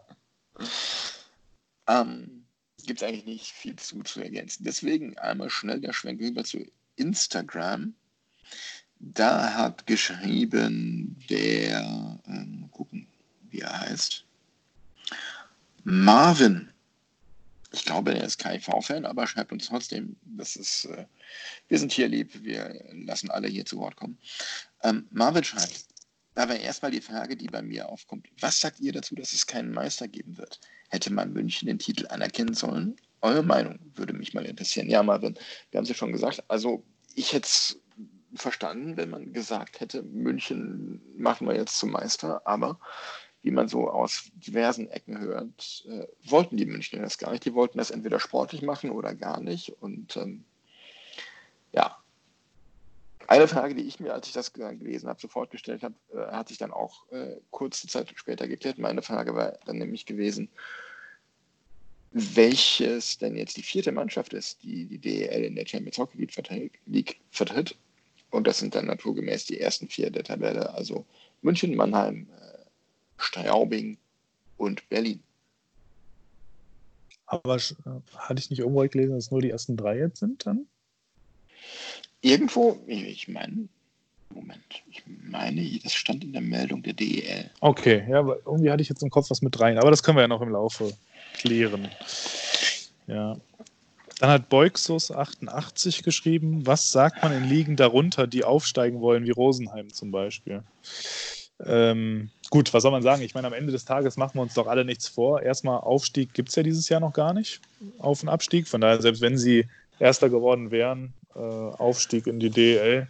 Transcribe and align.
Ähm, 1.88 2.46
Gibt 2.86 3.02
es 3.02 3.08
eigentlich 3.08 3.26
nicht 3.26 3.48
viel 3.48 3.76
zu, 3.76 4.04
zu 4.04 4.22
ergänzen. 4.22 4.64
Deswegen 4.64 5.18
einmal 5.18 5.50
schnell 5.50 5.80
der 5.80 5.94
Schwenk 5.94 6.22
rüber 6.22 6.44
zu 6.44 6.66
Instagram. 6.96 7.96
Da 9.00 9.54
hat 9.54 9.88
geschrieben 9.88 11.18
der, 11.30 12.20
ähm, 12.28 12.70
gucken, 12.72 13.08
wie 13.50 13.60
er 13.60 13.82
heißt, 13.82 14.26
Marvin 15.84 16.73
ich 17.74 17.86
glaube, 17.86 18.14
er 18.14 18.24
ist 18.24 18.38
KIV-Fan, 18.38 19.06
aber 19.06 19.26
schreibt 19.26 19.52
uns 19.52 19.68
trotzdem. 19.68 20.16
Das 20.24 20.56
ist, 20.56 20.86
äh, 20.86 21.06
wir 21.68 21.80
sind 21.80 21.92
hier 21.92 22.08
lieb, 22.08 22.44
wir 22.44 22.86
lassen 22.92 23.32
alle 23.32 23.48
hier 23.48 23.66
zu 23.66 23.80
Wort 23.80 23.96
kommen. 23.96 24.20
Ähm, 24.84 25.08
Marvin 25.12 25.44
schreibt, 25.44 25.86
da 26.36 26.48
wäre 26.48 26.60
erstmal 26.60 26.92
die 26.92 27.02
Frage, 27.02 27.36
die 27.36 27.48
bei 27.48 27.64
mir 27.64 27.90
aufkommt. 27.90 28.28
Was 28.40 28.62
sagt 28.62 28.80
ihr 28.80 28.94
dazu, 28.94 29.16
dass 29.16 29.34
es 29.34 29.48
keinen 29.48 29.72
Meister 29.72 30.08
geben 30.08 30.38
wird? 30.38 30.60
Hätte 30.90 31.12
man 31.12 31.34
München 31.34 31.68
den 31.68 31.80
Titel 31.80 32.06
anerkennen 32.08 32.54
sollen? 32.54 32.96
Eure 33.22 33.44
Meinung 33.44 33.80
würde 33.96 34.14
mich 34.14 34.36
mal 34.36 34.46
interessieren. 34.46 34.90
Ja, 34.90 35.02
Marvin, 35.02 35.36
wir 35.72 35.80
haben 35.80 35.84
es 35.84 35.90
ja 35.90 35.96
schon 35.96 36.12
gesagt. 36.12 36.44
Also, 36.50 36.84
ich 37.16 37.34
hätte 37.34 37.48
es 37.48 37.80
verstanden, 38.36 38.98
wenn 38.98 39.10
man 39.10 39.34
gesagt 39.34 39.80
hätte, 39.80 40.04
München 40.04 41.02
machen 41.18 41.48
wir 41.48 41.56
jetzt 41.56 41.78
zum 41.78 41.92
Meister, 41.92 42.46
aber 42.46 42.80
wie 43.44 43.52
man 43.52 43.68
so 43.68 43.90
aus 43.90 44.32
diversen 44.36 44.90
Ecken 44.90 45.20
hört, 45.20 45.86
äh, 45.90 46.08
wollten 46.26 46.58
die 46.58 46.66
Münchner 46.66 47.02
das 47.02 47.18
gar 47.18 47.32
nicht. 47.32 47.46
Die 47.46 47.54
wollten 47.54 47.78
das 47.78 47.92
entweder 47.92 48.20
sportlich 48.20 48.62
machen 48.64 48.90
oder 48.92 49.14
gar 49.16 49.40
nicht. 49.42 49.70
Und 49.82 50.18
ähm, 50.18 50.46
ja, 51.74 51.98
Eine 53.28 53.48
Frage, 53.48 53.74
die 53.76 53.84
ich 53.84 54.00
mir, 54.00 54.14
als 54.14 54.28
ich 54.28 54.34
das 54.34 54.54
gelesen 54.54 55.10
habe, 55.10 55.20
sofort 55.20 55.50
gestellt 55.52 55.84
habe, 55.84 55.96
äh, 56.14 56.32
hat 56.32 56.50
sich 56.50 56.58
dann 56.58 56.72
auch 56.72 57.10
äh, 57.12 57.38
kurze 57.52 57.88
Zeit 57.88 58.12
später 58.16 58.48
geklärt. 58.48 58.78
Meine 58.78 59.02
Frage 59.02 59.36
war 59.36 59.58
dann 59.66 59.78
nämlich 59.78 60.06
gewesen, 60.06 60.50
welches 62.12 63.18
denn 63.18 63.36
jetzt 63.36 63.58
die 63.58 63.64
vierte 63.64 63.92
Mannschaft 63.92 64.34
ist, 64.34 64.62
die 64.64 64.86
die 64.86 65.00
DEL 65.00 65.46
in 65.46 65.56
der 65.56 65.66
Champions 65.66 65.98
Hockey 65.98 66.18
League 66.86 67.20
vertritt. 67.32 67.76
Und 68.30 68.48
das 68.48 68.60
sind 68.60 68.76
dann 68.76 68.86
naturgemäß 68.88 69.46
die 69.46 69.60
ersten 69.60 69.88
vier 69.88 70.12
der 70.12 70.24
Tabelle, 70.24 70.74
also 70.74 71.06
München, 71.42 71.76
Mannheim, 71.76 72.28
äh, 72.40 72.53
Straubing 73.18 73.98
und 74.58 74.88
Berlin. 74.90 75.22
Aber 77.26 77.56
hatte 77.56 78.40
ich 78.40 78.50
nicht 78.50 78.60
irgendwo 78.60 78.82
gelesen, 78.82 79.16
dass 79.16 79.32
nur 79.32 79.42
die 79.42 79.50
ersten 79.50 79.78
drei 79.78 79.98
jetzt 79.98 80.20
sind 80.20 80.46
dann? 80.46 80.68
Irgendwo, 82.22 82.80
ich 82.88 83.28
meine, 83.28 83.68
Moment, 84.34 84.84
ich 84.90 85.04
meine, 85.06 85.80
das 85.84 85.94
stand 85.94 86.24
in 86.24 86.34
der 86.34 86.42
Meldung 86.42 86.82
der 86.84 86.94
DEL. 86.94 87.50
Okay, 87.60 88.06
ja, 88.10 88.20
aber 88.20 88.38
irgendwie 88.46 88.72
hatte 88.72 88.82
ich 88.82 88.90
jetzt 88.90 89.04
im 89.04 89.10
Kopf 89.10 89.30
was 89.30 89.42
mit 89.42 89.60
rein, 89.60 89.78
aber 89.78 89.92
das 89.92 90.04
können 90.04 90.18
wir 90.18 90.22
ja 90.22 90.28
noch 90.28 90.42
im 90.42 90.50
Laufe 90.50 90.94
klären. 91.34 91.90
Ja. 93.08 93.38
Dann 94.20 94.30
hat 94.30 94.52
Beuxus88 94.52 96.04
geschrieben, 96.04 96.66
was 96.66 96.92
sagt 96.92 97.22
man 97.24 97.34
in 97.34 97.50
Ligen 97.50 97.76
darunter, 97.76 98.28
die 98.28 98.44
aufsteigen 98.44 99.02
wollen, 99.02 99.26
wie 99.26 99.32
Rosenheim 99.32 99.92
zum 99.92 100.12
Beispiel? 100.12 100.64
Ähm, 101.66 102.30
gut, 102.50 102.74
was 102.74 102.84
soll 102.84 102.92
man 102.92 103.04
sagen? 103.04 103.22
Ich 103.22 103.34
meine, 103.34 103.48
am 103.48 103.54
Ende 103.54 103.72
des 103.72 103.86
Tages 103.86 104.18
machen 104.18 104.36
wir 104.36 104.42
uns 104.42 104.54
doch 104.54 104.68
alle 104.68 104.86
nichts 104.86 105.08
vor. 105.08 105.42
Erstmal 105.42 105.80
Aufstieg 105.80 106.34
gibt 106.34 106.50
es 106.50 106.56
ja 106.56 106.64
dieses 106.64 106.90
Jahr 106.90 107.00
noch 107.00 107.14
gar 107.14 107.34
nicht, 107.34 107.62
Auf- 108.00 108.24
und 108.24 108.30
Abstieg. 108.30 108.68
Von 108.68 108.82
daher, 108.82 109.02
selbst 109.02 109.22
wenn 109.22 109.38
sie 109.38 109.66
Erster 110.00 110.30
geworden 110.30 110.72
wären, 110.72 111.14
äh, 111.36 111.40
Aufstieg 111.40 112.28
in 112.28 112.40
die 112.40 112.50
DEL, 112.50 113.08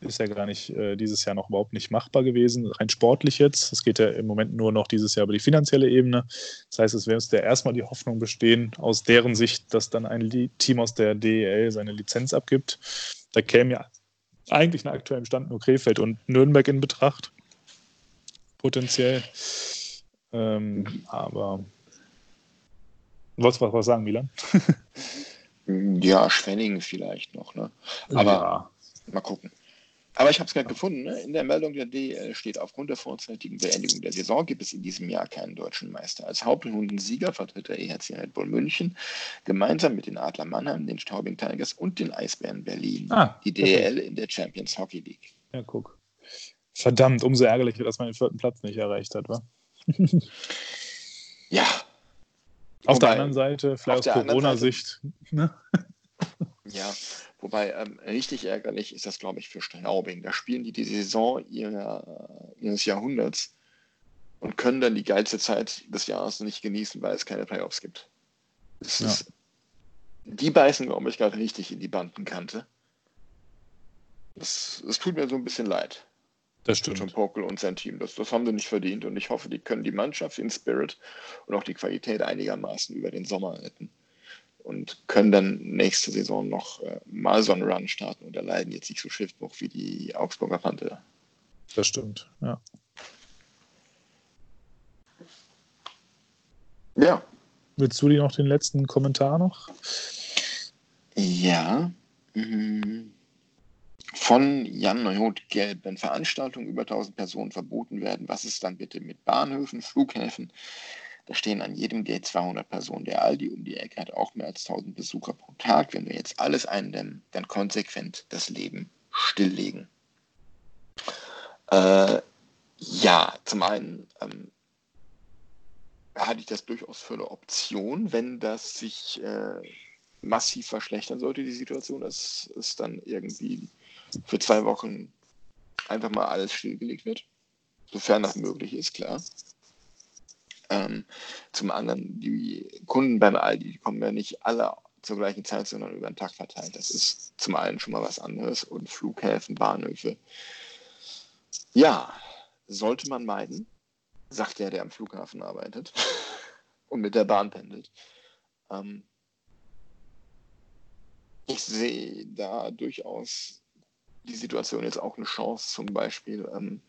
ist 0.00 0.20
ja 0.20 0.26
gar 0.26 0.46
nicht 0.46 0.70
äh, 0.70 0.96
dieses 0.96 1.24
Jahr 1.24 1.34
noch 1.34 1.48
überhaupt 1.48 1.72
nicht 1.72 1.90
machbar 1.90 2.22
gewesen, 2.22 2.66
rein 2.66 2.88
sportlich 2.88 3.38
jetzt. 3.38 3.72
Es 3.72 3.82
geht 3.82 3.98
ja 3.98 4.08
im 4.10 4.26
Moment 4.26 4.54
nur 4.54 4.70
noch 4.72 4.86
dieses 4.86 5.14
Jahr 5.14 5.24
über 5.24 5.32
die 5.32 5.40
finanzielle 5.40 5.88
Ebene. 5.88 6.24
Das 6.70 6.78
heißt, 6.78 6.94
es 6.94 7.06
müsste 7.06 7.38
ja 7.38 7.42
erstmal 7.42 7.74
die 7.74 7.82
Hoffnung 7.82 8.18
bestehen, 8.18 8.70
aus 8.78 9.02
deren 9.02 9.34
Sicht, 9.34 9.74
dass 9.74 9.90
dann 9.90 10.06
ein 10.06 10.50
Team 10.58 10.78
aus 10.78 10.94
der 10.94 11.14
DEL 11.14 11.70
seine 11.72 11.92
Lizenz 11.92 12.32
abgibt. 12.32 12.78
Da 13.32 13.42
käme 13.42 13.72
ja 13.72 13.86
eigentlich 14.50 14.84
nach 14.84 14.92
aktuellem 14.92 15.24
Stand 15.24 15.50
nur 15.50 15.60
Krefeld 15.60 15.98
und 15.98 16.18
Nürnberg 16.28 16.66
in 16.68 16.80
Betracht. 16.80 17.32
Potenziell. 18.58 19.22
Ähm, 20.32 21.04
aber 21.06 21.64
wolltest 23.36 23.60
du 23.60 23.72
was 23.72 23.86
sagen, 23.86 24.04
Milan? 24.04 24.30
ja, 25.66 26.28
Schwenningen 26.28 26.80
vielleicht 26.80 27.34
noch, 27.34 27.54
ne? 27.54 27.70
Aber 28.10 28.24
ja. 28.24 28.70
mal 29.12 29.20
gucken. 29.20 29.50
Aber 30.18 30.30
ich 30.30 30.40
habe 30.40 30.48
es 30.48 30.54
gerade 30.54 30.66
gefunden. 30.66 31.04
Ne? 31.04 31.20
In 31.20 31.32
der 31.32 31.44
Meldung 31.44 31.74
der 31.74 31.86
DL 31.86 32.34
steht, 32.34 32.58
aufgrund 32.58 32.90
der 32.90 32.96
vorzeitigen 32.96 33.56
Beendigung 33.58 34.00
der 34.00 34.12
Saison 34.12 34.44
gibt 34.44 34.60
es 34.62 34.72
in 34.72 34.82
diesem 34.82 35.08
Jahr 35.08 35.28
keinen 35.28 35.54
deutschen 35.54 35.92
Meister. 35.92 36.26
Als 36.26 36.44
Hauptrundensieger 36.44 37.32
vertritt 37.32 37.68
der 37.68 37.78
EHC 37.78 38.18
Red 38.18 38.34
Bull 38.34 38.46
München 38.46 38.96
gemeinsam 39.44 39.94
mit 39.94 40.06
den 40.06 40.18
Adler 40.18 40.44
Mannheim, 40.44 40.88
den 40.88 40.98
Straubing 40.98 41.36
Tigers 41.36 41.72
und 41.72 42.00
den 42.00 42.12
Eisbären 42.12 42.64
Berlin 42.64 43.06
ah, 43.12 43.40
die 43.44 43.52
DL 43.52 43.98
in 43.98 44.16
der 44.16 44.26
Champions 44.28 44.76
Hockey 44.76 44.98
League. 44.98 45.36
Ja, 45.52 45.62
guck. 45.62 45.96
Verdammt, 46.74 47.22
umso 47.22 47.44
ärgerlicher, 47.44 47.84
dass 47.84 48.00
man 48.00 48.08
den 48.08 48.14
vierten 48.14 48.38
Platz 48.38 48.60
nicht 48.64 48.76
erreicht 48.76 49.14
hat, 49.14 49.28
wa? 49.28 49.40
ja. 51.48 51.62
Auf 52.86 52.96
Wobei, 52.96 52.98
der 52.98 53.10
anderen 53.10 53.32
Seite, 53.34 53.78
vielleicht 53.78 54.08
aus 54.08 54.14
Corona-Sicht. 54.14 55.00
Ne? 55.30 55.54
Ja, 56.64 56.94
Wobei 57.40 57.72
ähm, 57.72 58.00
richtig 58.04 58.44
ärgerlich 58.44 58.94
ist 58.94 59.06
das, 59.06 59.18
glaube 59.18 59.38
ich, 59.38 59.48
für 59.48 59.60
Straubing. 59.60 60.22
Da 60.22 60.32
spielen 60.32 60.64
die 60.64 60.72
die 60.72 60.84
Saison 60.84 61.44
ihrer, 61.48 62.52
ihres 62.56 62.84
Jahrhunderts 62.84 63.54
und 64.40 64.56
können 64.56 64.80
dann 64.80 64.96
die 64.96 65.04
geilste 65.04 65.38
Zeit 65.38 65.84
des 65.88 66.08
Jahres 66.08 66.40
nicht 66.40 66.62
genießen, 66.62 67.00
weil 67.00 67.14
es 67.14 67.26
keine 67.26 67.46
Playoffs 67.46 67.80
gibt. 67.80 68.10
Ja. 68.80 69.06
Ist, 69.06 69.32
die 70.24 70.50
beißen, 70.50 70.86
glaube 70.86 71.08
ich, 71.08 71.18
gerade 71.18 71.36
richtig 71.36 71.70
in 71.70 71.78
die 71.78 71.88
Bandenkante. 71.88 72.66
Es 74.34 74.82
tut 75.00 75.14
mir 75.14 75.28
so 75.28 75.36
ein 75.36 75.44
bisschen 75.44 75.66
leid. 75.66 76.06
Das 76.64 76.78
stimmt. 76.78 76.98
Tom 76.98 77.10
Pokel 77.10 77.44
und 77.44 77.58
sein 77.58 77.76
Team. 77.76 77.98
Das, 77.98 78.16
das 78.16 78.32
haben 78.32 78.44
sie 78.44 78.52
nicht 78.52 78.68
verdient 78.68 79.04
und 79.04 79.16
ich 79.16 79.30
hoffe, 79.30 79.48
die 79.48 79.58
können 79.58 79.84
die 79.84 79.92
Mannschaft, 79.92 80.38
den 80.38 80.50
Spirit 80.50 80.98
und 81.46 81.54
auch 81.54 81.62
die 81.62 81.74
Qualität 81.74 82.20
einigermaßen 82.20 82.94
über 82.94 83.10
den 83.10 83.24
Sommer 83.24 83.62
retten 83.62 83.90
und 84.68 85.02
können 85.06 85.32
dann 85.32 85.58
nächste 85.62 86.10
Saison 86.10 86.46
noch 86.46 86.82
äh, 86.82 87.00
mal 87.06 87.42
so 87.42 87.52
einen 87.52 87.62
Run 87.62 87.88
starten 87.88 88.26
und 88.26 88.36
erleiden 88.36 88.70
jetzt 88.70 88.90
nicht 88.90 89.00
so 89.00 89.08
Schiffbruch 89.08 89.54
wie 89.60 89.68
die 89.68 90.14
Augsburger 90.14 90.58
Panther. 90.58 91.02
Das 91.74 91.86
stimmt, 91.86 92.30
ja. 92.42 92.60
Ja. 96.96 97.22
Willst 97.78 98.02
du 98.02 98.10
dir 98.10 98.22
noch 98.22 98.32
den 98.32 98.46
letzten 98.46 98.86
Kommentar 98.86 99.38
noch? 99.38 99.70
Ja. 101.14 101.90
Mhm. 102.34 103.12
Von 104.14 104.66
Jan 104.66 105.02
Neuhoth 105.02 105.48
Gelb. 105.48 105.78
Wenn 105.84 105.96
Veranstaltungen 105.96 106.66
über 106.66 106.82
1000 106.82 107.16
Personen 107.16 107.52
verboten 107.52 108.02
werden, 108.02 108.28
was 108.28 108.44
ist 108.44 108.62
dann 108.64 108.76
bitte 108.76 109.00
mit 109.00 109.24
Bahnhöfen, 109.24 109.80
Flughäfen, 109.80 110.52
da 111.28 111.34
stehen 111.34 111.60
an 111.60 111.74
jedem 111.74 112.04
Gate 112.04 112.24
200 112.24 112.66
Personen. 112.66 113.04
Der 113.04 113.22
Aldi 113.22 113.50
um 113.50 113.62
die 113.62 113.76
Ecke 113.76 114.00
hat 114.00 114.14
auch 114.14 114.34
mehr 114.34 114.46
als 114.46 114.66
1000 114.66 114.96
Besucher 114.96 115.34
pro 115.34 115.52
Tag. 115.58 115.92
Wenn 115.92 116.06
wir 116.06 116.14
jetzt 116.14 116.40
alles 116.40 116.64
eindämmen, 116.64 117.22
dann 117.32 117.46
konsequent 117.46 118.24
das 118.30 118.48
Leben 118.48 118.88
stilllegen. 119.10 119.88
Äh, 121.70 122.22
ja, 122.78 123.34
zum 123.44 123.62
einen 123.62 124.08
ähm, 124.22 124.50
halte 126.16 126.40
ich 126.40 126.46
das 126.46 126.64
durchaus 126.64 126.98
für 126.98 127.14
eine 127.14 127.30
Option, 127.30 128.10
wenn 128.10 128.40
das 128.40 128.78
sich 128.78 129.22
äh, 129.22 129.60
massiv 130.22 130.66
verschlechtern 130.66 131.20
sollte, 131.20 131.44
die 131.44 131.52
Situation, 131.52 132.00
dass 132.00 132.50
es 132.56 132.74
dann 132.74 133.02
irgendwie 133.04 133.68
für 134.24 134.38
zwei 134.38 134.64
Wochen 134.64 135.12
einfach 135.88 136.08
mal 136.08 136.24
alles 136.24 136.54
stillgelegt 136.54 137.04
wird. 137.04 137.22
Sofern 137.84 138.22
das 138.22 138.36
möglich 138.36 138.72
ist, 138.72 138.94
klar. 138.94 139.20
Ähm, 140.70 141.04
zum 141.52 141.70
anderen, 141.70 142.20
die 142.20 142.68
Kunden 142.86 143.18
beim 143.18 143.36
Aldi, 143.36 143.72
die 143.72 143.78
kommen 143.78 144.02
ja 144.02 144.12
nicht 144.12 144.44
alle 144.44 144.74
zur 145.02 145.16
gleichen 145.16 145.44
Zeit, 145.44 145.66
sondern 145.66 145.94
über 145.94 146.08
den 146.08 146.16
Tag 146.16 146.32
verteilt. 146.32 146.76
Das 146.76 146.90
ist 146.90 147.40
zum 147.40 147.56
einen 147.56 147.78
schon 147.78 147.92
mal 147.92 148.02
was 148.02 148.18
anderes. 148.18 148.64
Und 148.64 148.90
Flughäfen, 148.90 149.54
Bahnhöfe. 149.54 150.16
Ja, 151.72 152.12
sollte 152.66 153.08
man 153.08 153.24
meiden, 153.24 153.66
sagt 154.30 154.58
der, 154.58 154.70
der 154.70 154.82
am 154.82 154.90
Flughafen 154.90 155.42
arbeitet 155.42 155.92
und 156.88 157.00
mit 157.00 157.14
der 157.14 157.24
Bahn 157.24 157.50
pendelt. 157.50 157.90
Ähm, 158.70 159.02
ich 161.46 161.62
sehe 161.62 162.26
da 162.26 162.70
durchaus 162.70 163.62
die 164.24 164.36
Situation 164.36 164.84
jetzt 164.84 165.00
auch 165.00 165.16
eine 165.16 165.24
Chance, 165.24 165.72
zum 165.72 165.86
Beispiel 165.86 166.46
ähm, 166.54 166.82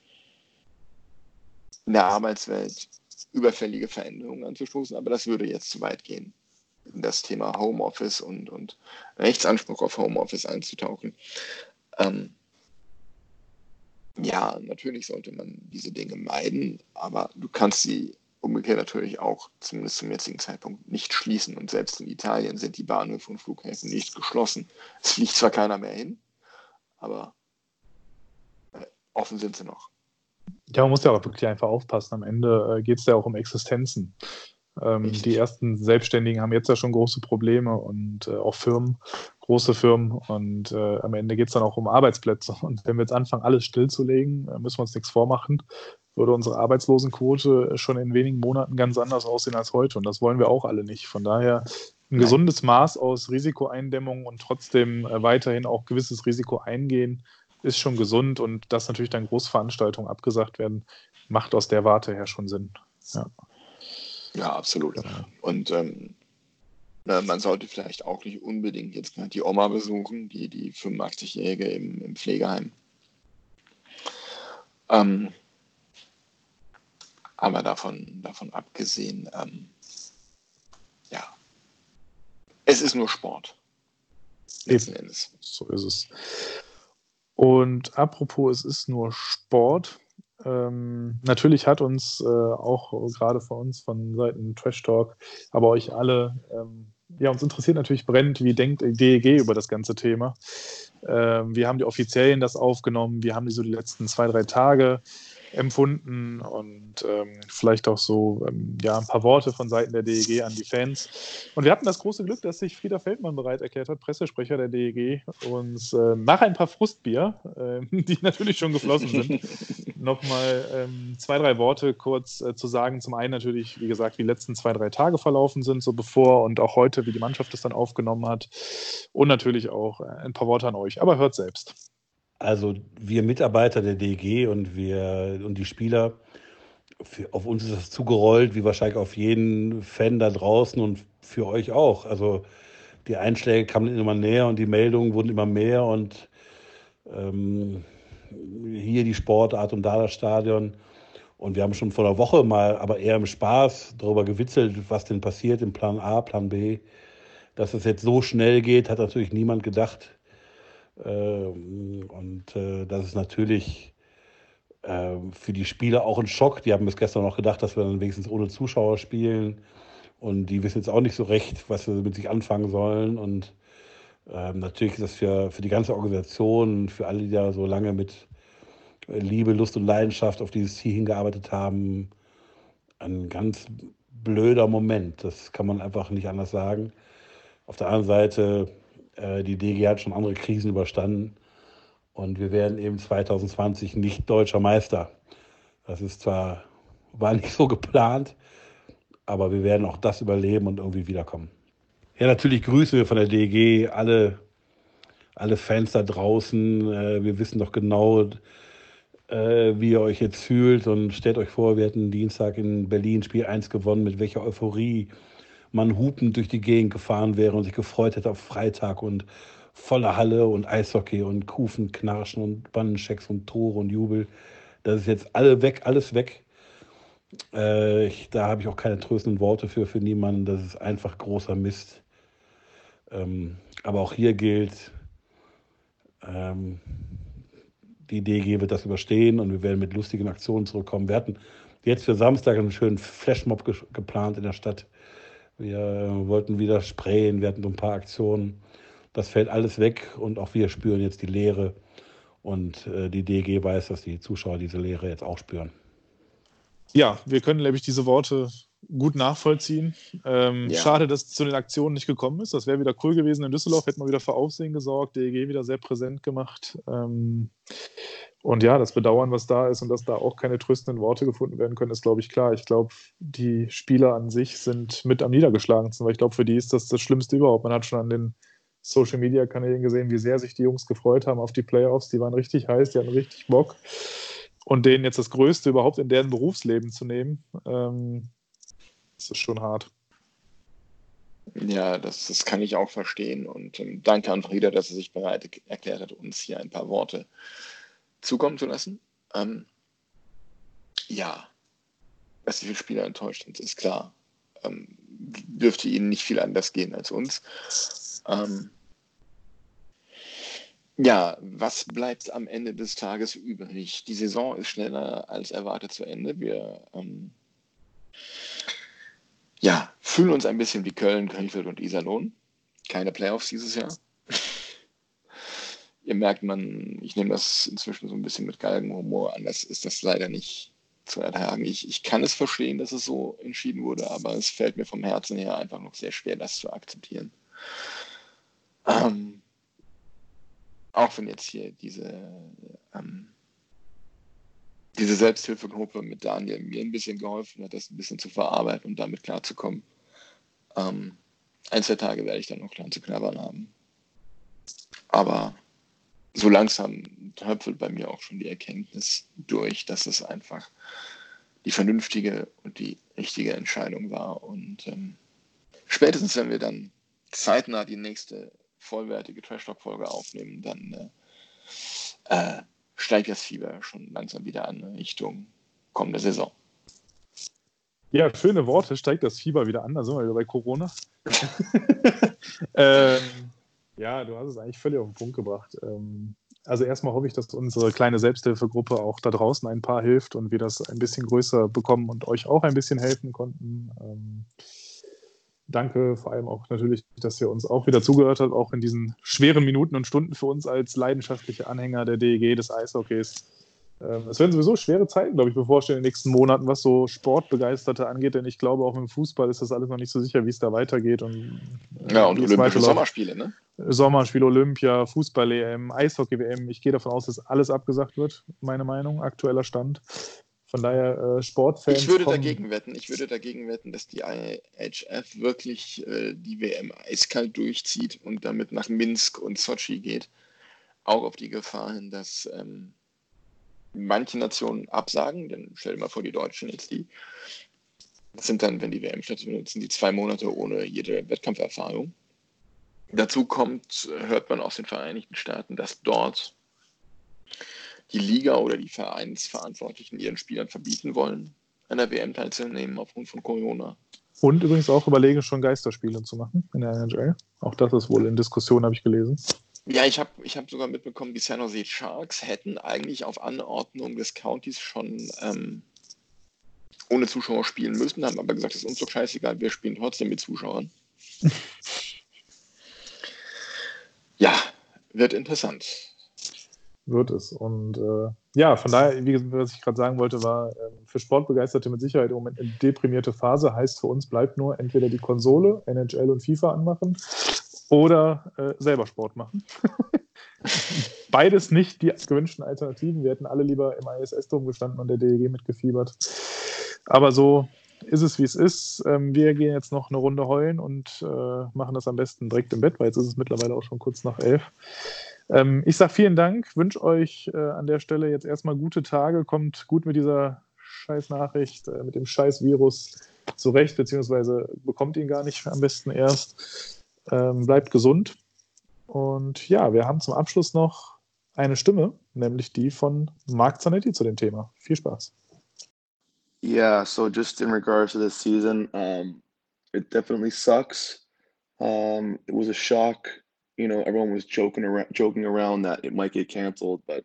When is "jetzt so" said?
157.86-158.22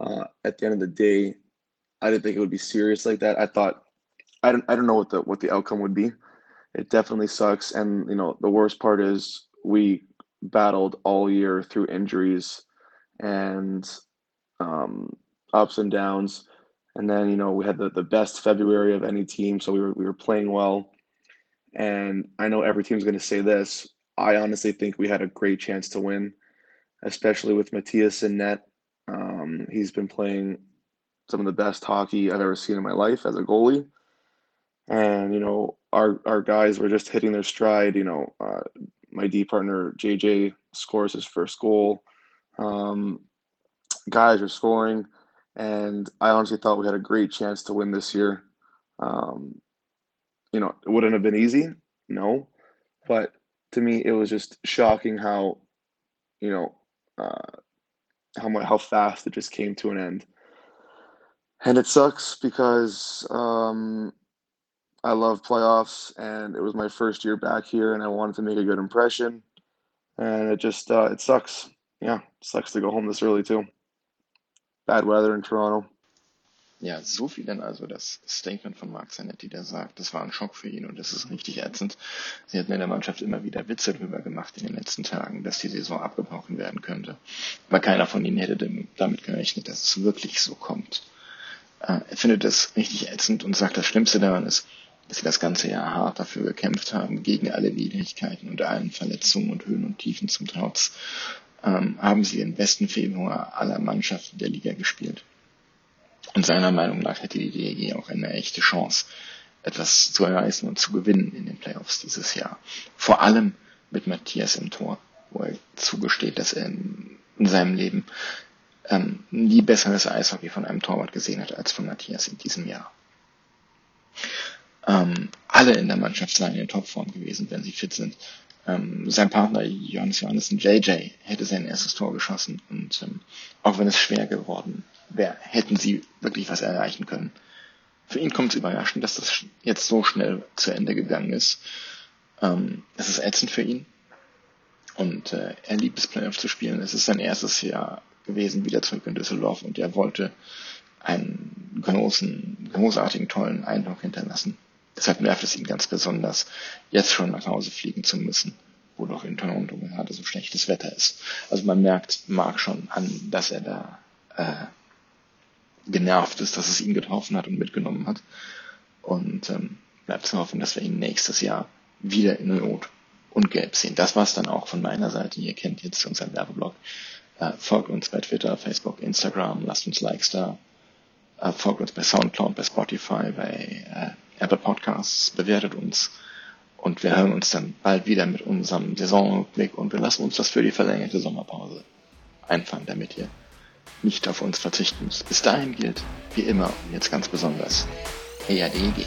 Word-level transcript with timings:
uh, 0.00 0.24
at 0.44 0.58
the 0.58 0.64
end 0.66 0.74
of 0.74 0.80
the 0.80 0.86
day, 0.86 1.34
I 2.02 2.10
didn't 2.10 2.22
think 2.22 2.36
it 2.36 2.40
would 2.40 2.50
be 2.50 2.58
serious 2.58 3.06
like 3.06 3.20
that. 3.20 3.38
I 3.38 3.46
thought, 3.46 3.82
I 4.42 4.52
don't, 4.52 4.64
I 4.68 4.76
don't 4.76 4.86
know 4.86 4.94
what 4.94 5.10
the 5.10 5.22
what 5.22 5.40
the 5.40 5.52
outcome 5.52 5.80
would 5.80 5.94
be 5.94 6.12
it 6.74 6.90
definitely 6.90 7.26
sucks. 7.28 7.72
And 7.72 8.08
you 8.08 8.16
know, 8.16 8.36
the 8.40 8.50
worst 8.50 8.80
part 8.80 9.00
is 9.00 9.46
we 9.64 10.04
battled 10.42 10.96
all 11.04 11.30
year 11.30 11.62
through 11.62 11.86
injuries 11.86 12.62
and 13.20 13.88
um, 14.60 15.14
ups 15.52 15.78
and 15.78 15.90
downs. 15.90 16.44
And 16.96 17.10
then 17.10 17.28
you 17.28 17.36
know 17.36 17.52
we 17.52 17.64
had 17.64 17.78
the, 17.78 17.90
the 17.90 18.02
best 18.02 18.40
February 18.40 18.94
of 18.94 19.04
any 19.04 19.24
team, 19.24 19.60
so 19.60 19.72
we 19.72 19.80
were 19.80 19.92
we 19.92 20.04
were 20.04 20.12
playing 20.12 20.50
well. 20.50 20.90
And 21.74 22.28
I 22.38 22.48
know 22.48 22.62
every 22.62 22.84
team's 22.84 23.04
going 23.04 23.14
to 23.14 23.20
say 23.20 23.40
this. 23.40 23.88
I 24.16 24.36
honestly 24.36 24.72
think 24.72 24.96
we 24.96 25.08
had 25.08 25.22
a 25.22 25.26
great 25.26 25.58
chance 25.58 25.88
to 25.90 26.00
win, 26.00 26.32
especially 27.02 27.52
with 27.52 27.72
Matthias 27.72 28.22
in 28.22 28.36
net. 28.36 28.66
Um, 29.08 29.66
he's 29.70 29.90
been 29.90 30.06
playing 30.06 30.58
some 31.28 31.40
of 31.40 31.46
the 31.46 31.52
best 31.52 31.84
hockey 31.84 32.30
I've 32.30 32.40
ever 32.40 32.54
seen 32.54 32.76
in 32.76 32.82
my 32.82 32.92
life 32.92 33.26
as 33.26 33.36
a 33.36 33.42
goalie. 33.42 33.86
And 34.88 35.34
you 35.34 35.40
know, 35.40 35.78
our 35.92 36.20
our 36.26 36.42
guys 36.42 36.78
were 36.78 36.88
just 36.88 37.08
hitting 37.08 37.32
their 37.32 37.42
stride. 37.42 37.96
You 37.96 38.04
know, 38.04 38.34
uh, 38.38 38.60
my 39.10 39.26
D 39.26 39.44
partner 39.44 39.94
JJ 39.98 40.54
scores 40.74 41.14
his 41.14 41.24
first 41.24 41.58
goal. 41.58 42.02
Um, 42.58 43.20
guys 44.10 44.42
are 44.42 44.48
scoring, 44.48 45.06
and 45.56 46.08
I 46.20 46.30
honestly 46.30 46.58
thought 46.58 46.78
we 46.78 46.86
had 46.86 46.94
a 46.94 47.00
great 47.00 47.30
chance 47.30 47.62
to 47.64 47.72
win 47.72 47.90
this 47.90 48.14
year. 48.14 48.44
Um, 48.98 49.60
you 50.52 50.60
know, 50.60 50.74
it 50.86 50.90
wouldn't 50.90 51.12
have 51.12 51.22
been 51.22 51.34
easy, 51.34 51.68
no, 52.08 52.48
but 53.08 53.32
to 53.72 53.80
me, 53.80 54.02
it 54.04 54.12
was 54.12 54.30
just 54.30 54.58
shocking 54.64 55.18
how, 55.18 55.58
you 56.40 56.50
know, 56.50 56.74
uh, 57.18 57.58
how 58.38 58.48
much 58.48 58.64
how 58.64 58.78
fast 58.78 59.26
it 59.26 59.32
just 59.32 59.50
came 59.50 59.74
to 59.76 59.90
an 59.90 59.98
end. 59.98 60.26
And 61.64 61.78
it 61.78 61.86
sucks 61.86 62.36
because 62.36 63.26
um, 63.30 64.12
I 65.02 65.12
love 65.12 65.42
playoffs, 65.42 66.12
and 66.18 66.56
it 66.56 66.62
was 66.62 66.74
my 66.74 66.88
first 66.88 67.24
year 67.24 67.36
back 67.36 67.64
here, 67.64 67.94
and 67.94 68.02
I 68.02 68.08
wanted 68.08 68.36
to 68.36 68.42
make 68.42 68.58
a 68.58 68.64
good 68.64 68.78
impression. 68.78 69.42
And 70.18 70.50
it 70.50 70.60
just 70.60 70.90
uh, 70.90 71.08
it 71.10 71.20
sucks. 71.20 71.68
Yeah, 72.00 72.20
sucks 72.42 72.72
to 72.72 72.80
go 72.80 72.90
home 72.90 73.06
this 73.06 73.22
early 73.22 73.42
too. 73.42 73.64
Bad 74.86 75.06
weather 75.06 75.34
in 75.34 75.42
Toronto. 75.42 75.86
Ja, 76.80 77.00
so 77.00 77.28
viel 77.28 77.46
denn 77.46 77.62
also 77.62 77.86
das 77.86 78.20
Statement 78.28 78.76
von 78.76 78.90
Mark 78.90 79.10
Zanetti, 79.10 79.48
der 79.48 79.64
sagt, 79.64 79.98
das 79.98 80.12
war 80.12 80.22
ein 80.22 80.32
Schock 80.32 80.54
für 80.54 80.68
ihn 80.68 80.84
und 80.84 80.98
das 80.98 81.14
ist 81.14 81.30
richtig 81.30 81.62
ätzend. 81.62 81.96
Sie 82.46 82.58
hatten 82.58 82.72
in 82.72 82.78
der 82.78 82.88
Mannschaft 82.88 83.22
immer 83.22 83.42
wieder 83.42 83.68
Witze 83.68 83.94
darüber 83.94 84.20
gemacht 84.20 84.58
in 84.58 84.66
den 84.66 84.76
letzten 84.76 85.02
Tagen, 85.02 85.44
dass 85.44 85.60
die 85.60 85.68
Saison 85.68 86.02
abgebrochen 86.02 86.58
werden 86.58 86.82
könnte. 86.82 87.16
Aber 87.70 87.80
keiner 87.80 88.06
von 88.06 88.22
ihnen 88.24 88.36
hätte 88.36 88.56
damit 88.96 89.24
gerechnet, 89.24 89.68
dass 89.68 89.82
es 89.82 90.02
wirklich 90.02 90.42
so 90.42 90.54
kommt. 90.54 91.02
Äh, 91.80 92.00
er 92.06 92.16
findet 92.18 92.44
das 92.44 92.76
richtig 92.76 93.08
ätzend 93.10 93.44
und 93.44 93.56
sagt, 93.56 93.78
das 93.78 93.86
Schlimmste 93.86 94.20
daran 94.20 94.44
ist, 94.44 94.66
dass 95.08 95.18
sie 95.18 95.24
das 95.24 95.40
ganze 95.40 95.68
Jahr 95.68 95.94
hart 95.94 96.18
dafür 96.18 96.42
gekämpft 96.42 96.92
haben, 96.92 97.22
gegen 97.22 97.50
alle 97.50 97.74
Widrigkeiten 97.76 98.48
und 98.50 98.60
allen 98.62 98.90
Verletzungen 98.90 99.50
und 99.50 99.64
Höhen 99.66 99.84
und 99.84 99.98
Tiefen 99.98 100.28
zum 100.28 100.46
Trotz, 100.46 100.92
ähm, 101.64 101.98
haben 102.00 102.24
sie 102.24 102.38
den 102.38 102.54
besten 102.54 102.88
Februar 102.88 103.54
aller 103.56 103.78
Mannschaften 103.78 104.38
der 104.38 104.48
Liga 104.48 104.72
gespielt. 104.74 105.24
Und 106.34 106.44
seiner 106.44 106.72
Meinung 106.72 106.98
nach 107.00 107.22
hätte 107.22 107.38
die 107.38 107.50
DEG 107.50 107.94
auch 107.96 108.08
eine 108.08 108.32
echte 108.32 108.60
Chance, 108.60 109.06
etwas 109.62 110.12
zu 110.12 110.24
erreichen 110.24 110.68
und 110.68 110.78
zu 110.78 110.92
gewinnen 110.92 111.32
in 111.34 111.46
den 111.46 111.56
Playoffs 111.56 112.00
dieses 112.00 112.34
Jahr. 112.34 112.58
Vor 112.96 113.22
allem 113.22 113.54
mit 113.90 114.06
Matthias 114.06 114.56
im 114.56 114.70
Tor, 114.70 114.98
wo 115.30 115.44
er 115.44 115.56
zugesteht, 115.76 116.38
dass 116.38 116.52
er 116.52 116.66
in, 116.66 117.16
in 117.38 117.46
seinem 117.46 117.74
Leben 117.74 118.04
ähm, 118.88 119.24
nie 119.30 119.62
besseres 119.62 120.06
Eishockey 120.06 120.50
von 120.50 120.64
einem 120.64 120.82
Torwart 120.82 121.12
gesehen 121.12 121.40
hat 121.40 121.56
als 121.56 121.72
von 121.72 121.86
Matthias 121.86 122.28
in 122.28 122.36
diesem 122.38 122.66
Jahr. 122.66 122.92
ähm, 124.86 125.28
alle 125.48 125.72
in 125.72 125.88
der 125.88 125.96
Mannschaft 125.96 126.36
seien 126.36 126.54
in 126.56 126.68
Topform 126.68 127.10
gewesen, 127.10 127.46
wenn 127.50 127.62
sie 127.62 127.72
fit 127.72 127.94
sind. 127.94 128.16
Ähm, 128.66 129.10
sein 129.10 129.30
Partner 129.30 129.62
Johannes 129.62 130.20
Johannessen 130.20 130.58
JJ 130.58 131.10
hätte 131.22 131.44
sein 131.44 131.66
erstes 131.66 131.94
Tor 131.94 132.12
geschossen 132.12 132.62
und 132.70 133.02
ähm, 133.02 133.20
auch 133.62 133.78
wenn 133.78 133.86
es 133.86 133.98
schwer 133.98 134.26
geworden 134.26 134.84
wäre, 135.10 135.36
hätten 135.40 135.76
sie 135.76 136.02
wirklich 136.20 136.48
was 136.48 136.62
erreichen 136.62 137.04
können. 137.04 137.30
Für 138.06 138.18
ihn 138.18 138.32
kommt 138.32 138.50
es 138.50 138.56
überraschend, 138.56 139.04
dass 139.04 139.16
das 139.16 139.44
jetzt 139.62 139.86
so 139.86 140.02
schnell 140.02 140.42
zu 140.56 140.72
Ende 140.72 140.94
gegangen 140.94 141.32
ist. 141.32 141.60
Ähm, 142.40 142.84
es 142.96 143.08
ist 143.08 143.18
ätzend 143.18 143.50
für 143.50 143.62
ihn 143.62 143.86
und 144.96 145.32
äh, 145.32 145.54
er 145.66 145.76
liebt 145.76 145.98
es, 145.98 146.06
Playoff 146.06 146.38
zu 146.38 146.48
spielen. 146.48 146.80
Es 146.80 146.94
ist 146.94 147.04
sein 147.04 147.18
erstes 147.18 147.60
Jahr 147.60 148.02
gewesen, 148.26 148.64
wieder 148.64 148.82
zurück 148.82 149.06
in 149.06 149.14
Düsseldorf 149.14 149.62
und 149.62 149.78
er 149.78 149.94
wollte 149.94 150.32
einen 151.00 151.80
großen, 151.82 152.70
großartigen, 152.72 153.28
tollen 153.28 153.64
Eindruck 153.64 154.00
hinterlassen. 154.00 154.56
Deshalb 154.96 155.20
nervt 155.20 155.42
es 155.42 155.56
ihn 155.56 155.64
ganz 155.64 155.86
besonders, 155.86 156.46
jetzt 156.90 157.12
schon 157.12 157.32
nach 157.32 157.46
Hause 157.46 157.70
fliegen 157.70 158.04
zu 158.04 158.16
müssen, 158.16 158.54
wo 158.96 159.06
doch 159.06 159.24
in 159.24 159.36
Toronto 159.36 159.76
gerade 159.76 160.12
so 160.12 160.22
schlechtes 160.24 160.68
Wetter 160.68 160.94
ist. 160.94 161.20
Also 161.50 161.64
man 161.64 161.82
merkt 161.82 162.28
Mark 162.28 162.60
schon 162.60 162.88
an, 162.90 163.10
dass 163.30 163.50
er 163.50 163.60
da 163.60 163.98
äh, 164.36 164.66
genervt 165.86 166.40
ist, 166.40 166.56
dass 166.56 166.68
es 166.68 166.80
ihn 166.80 166.94
getroffen 166.94 167.36
hat 167.36 167.46
und 167.46 167.58
mitgenommen 167.58 168.06
hat. 168.06 168.22
Und 169.02 169.50
ähm, 169.50 169.78
bleibt 170.06 170.26
zu 170.26 170.38
hoffen, 170.38 170.60
dass 170.60 170.76
wir 170.76 170.82
ihn 170.82 170.98
nächstes 170.98 171.40
Jahr 171.40 171.68
wieder 172.00 172.38
in 172.38 172.56
Rot 172.58 172.88
und 173.30 173.50
Gelb 173.50 173.74
sehen. 173.76 173.94
Das 173.94 174.16
war's 174.16 174.34
dann 174.34 174.46
auch 174.46 174.68
von 174.68 174.80
meiner 174.80 175.10
Seite. 175.10 175.40
Ihr 175.40 175.54
kennt 175.54 175.82
jetzt 175.82 176.04
unseren 176.06 176.32
Werbeblock. 176.34 176.74
Äh, 177.38 177.52
folgt 177.58 177.90
uns 177.90 178.08
bei 178.08 178.20
Twitter, 178.20 178.56
Facebook, 178.56 179.02
Instagram, 179.02 179.64
lasst 179.66 179.86
uns 179.86 180.00
Likes 180.00 180.30
da. 180.30 180.56
Äh, 181.40 181.52
folgt 181.52 181.80
uns 181.80 181.92
bei 181.92 182.02
Soundcloud, 182.02 182.54
bei 182.54 182.62
Spotify, 182.62 183.32
bei 183.32 184.14
äh, 184.16 184.23
Apple 184.38 184.58
Podcasts, 184.58 185.30
bewertet 185.30 185.74
uns. 185.74 186.10
Und 186.76 187.02
wir 187.02 187.16
hören 187.16 187.32
uns 187.32 187.50
dann 187.50 187.74
bald 187.82 188.06
wieder 188.06 188.26
mit 188.26 188.42
unserem 188.42 188.96
Saisonrückblick 188.96 189.78
und 189.78 189.92
wir 189.92 190.00
lassen 190.00 190.22
uns 190.22 190.36
das 190.36 190.50
für 190.50 190.62
die 190.62 190.70
verlängerte 190.70 191.18
Sommerpause 191.18 191.82
einfangen, 192.46 192.84
damit 192.86 193.16
ihr 193.16 193.28
nicht 194.02 194.28
auf 194.28 194.42
uns 194.42 194.58
verzichten 194.58 195.06
müsst. 195.06 195.26
Bis 195.28 195.40
dahin 195.40 195.74
gilt, 195.74 196.02
wie 196.34 196.42
immer 196.42 196.66
und 196.66 196.92
jetzt 196.92 197.10
ganz 197.10 197.28
besonders, 197.28 197.86
EADG. 198.48 199.06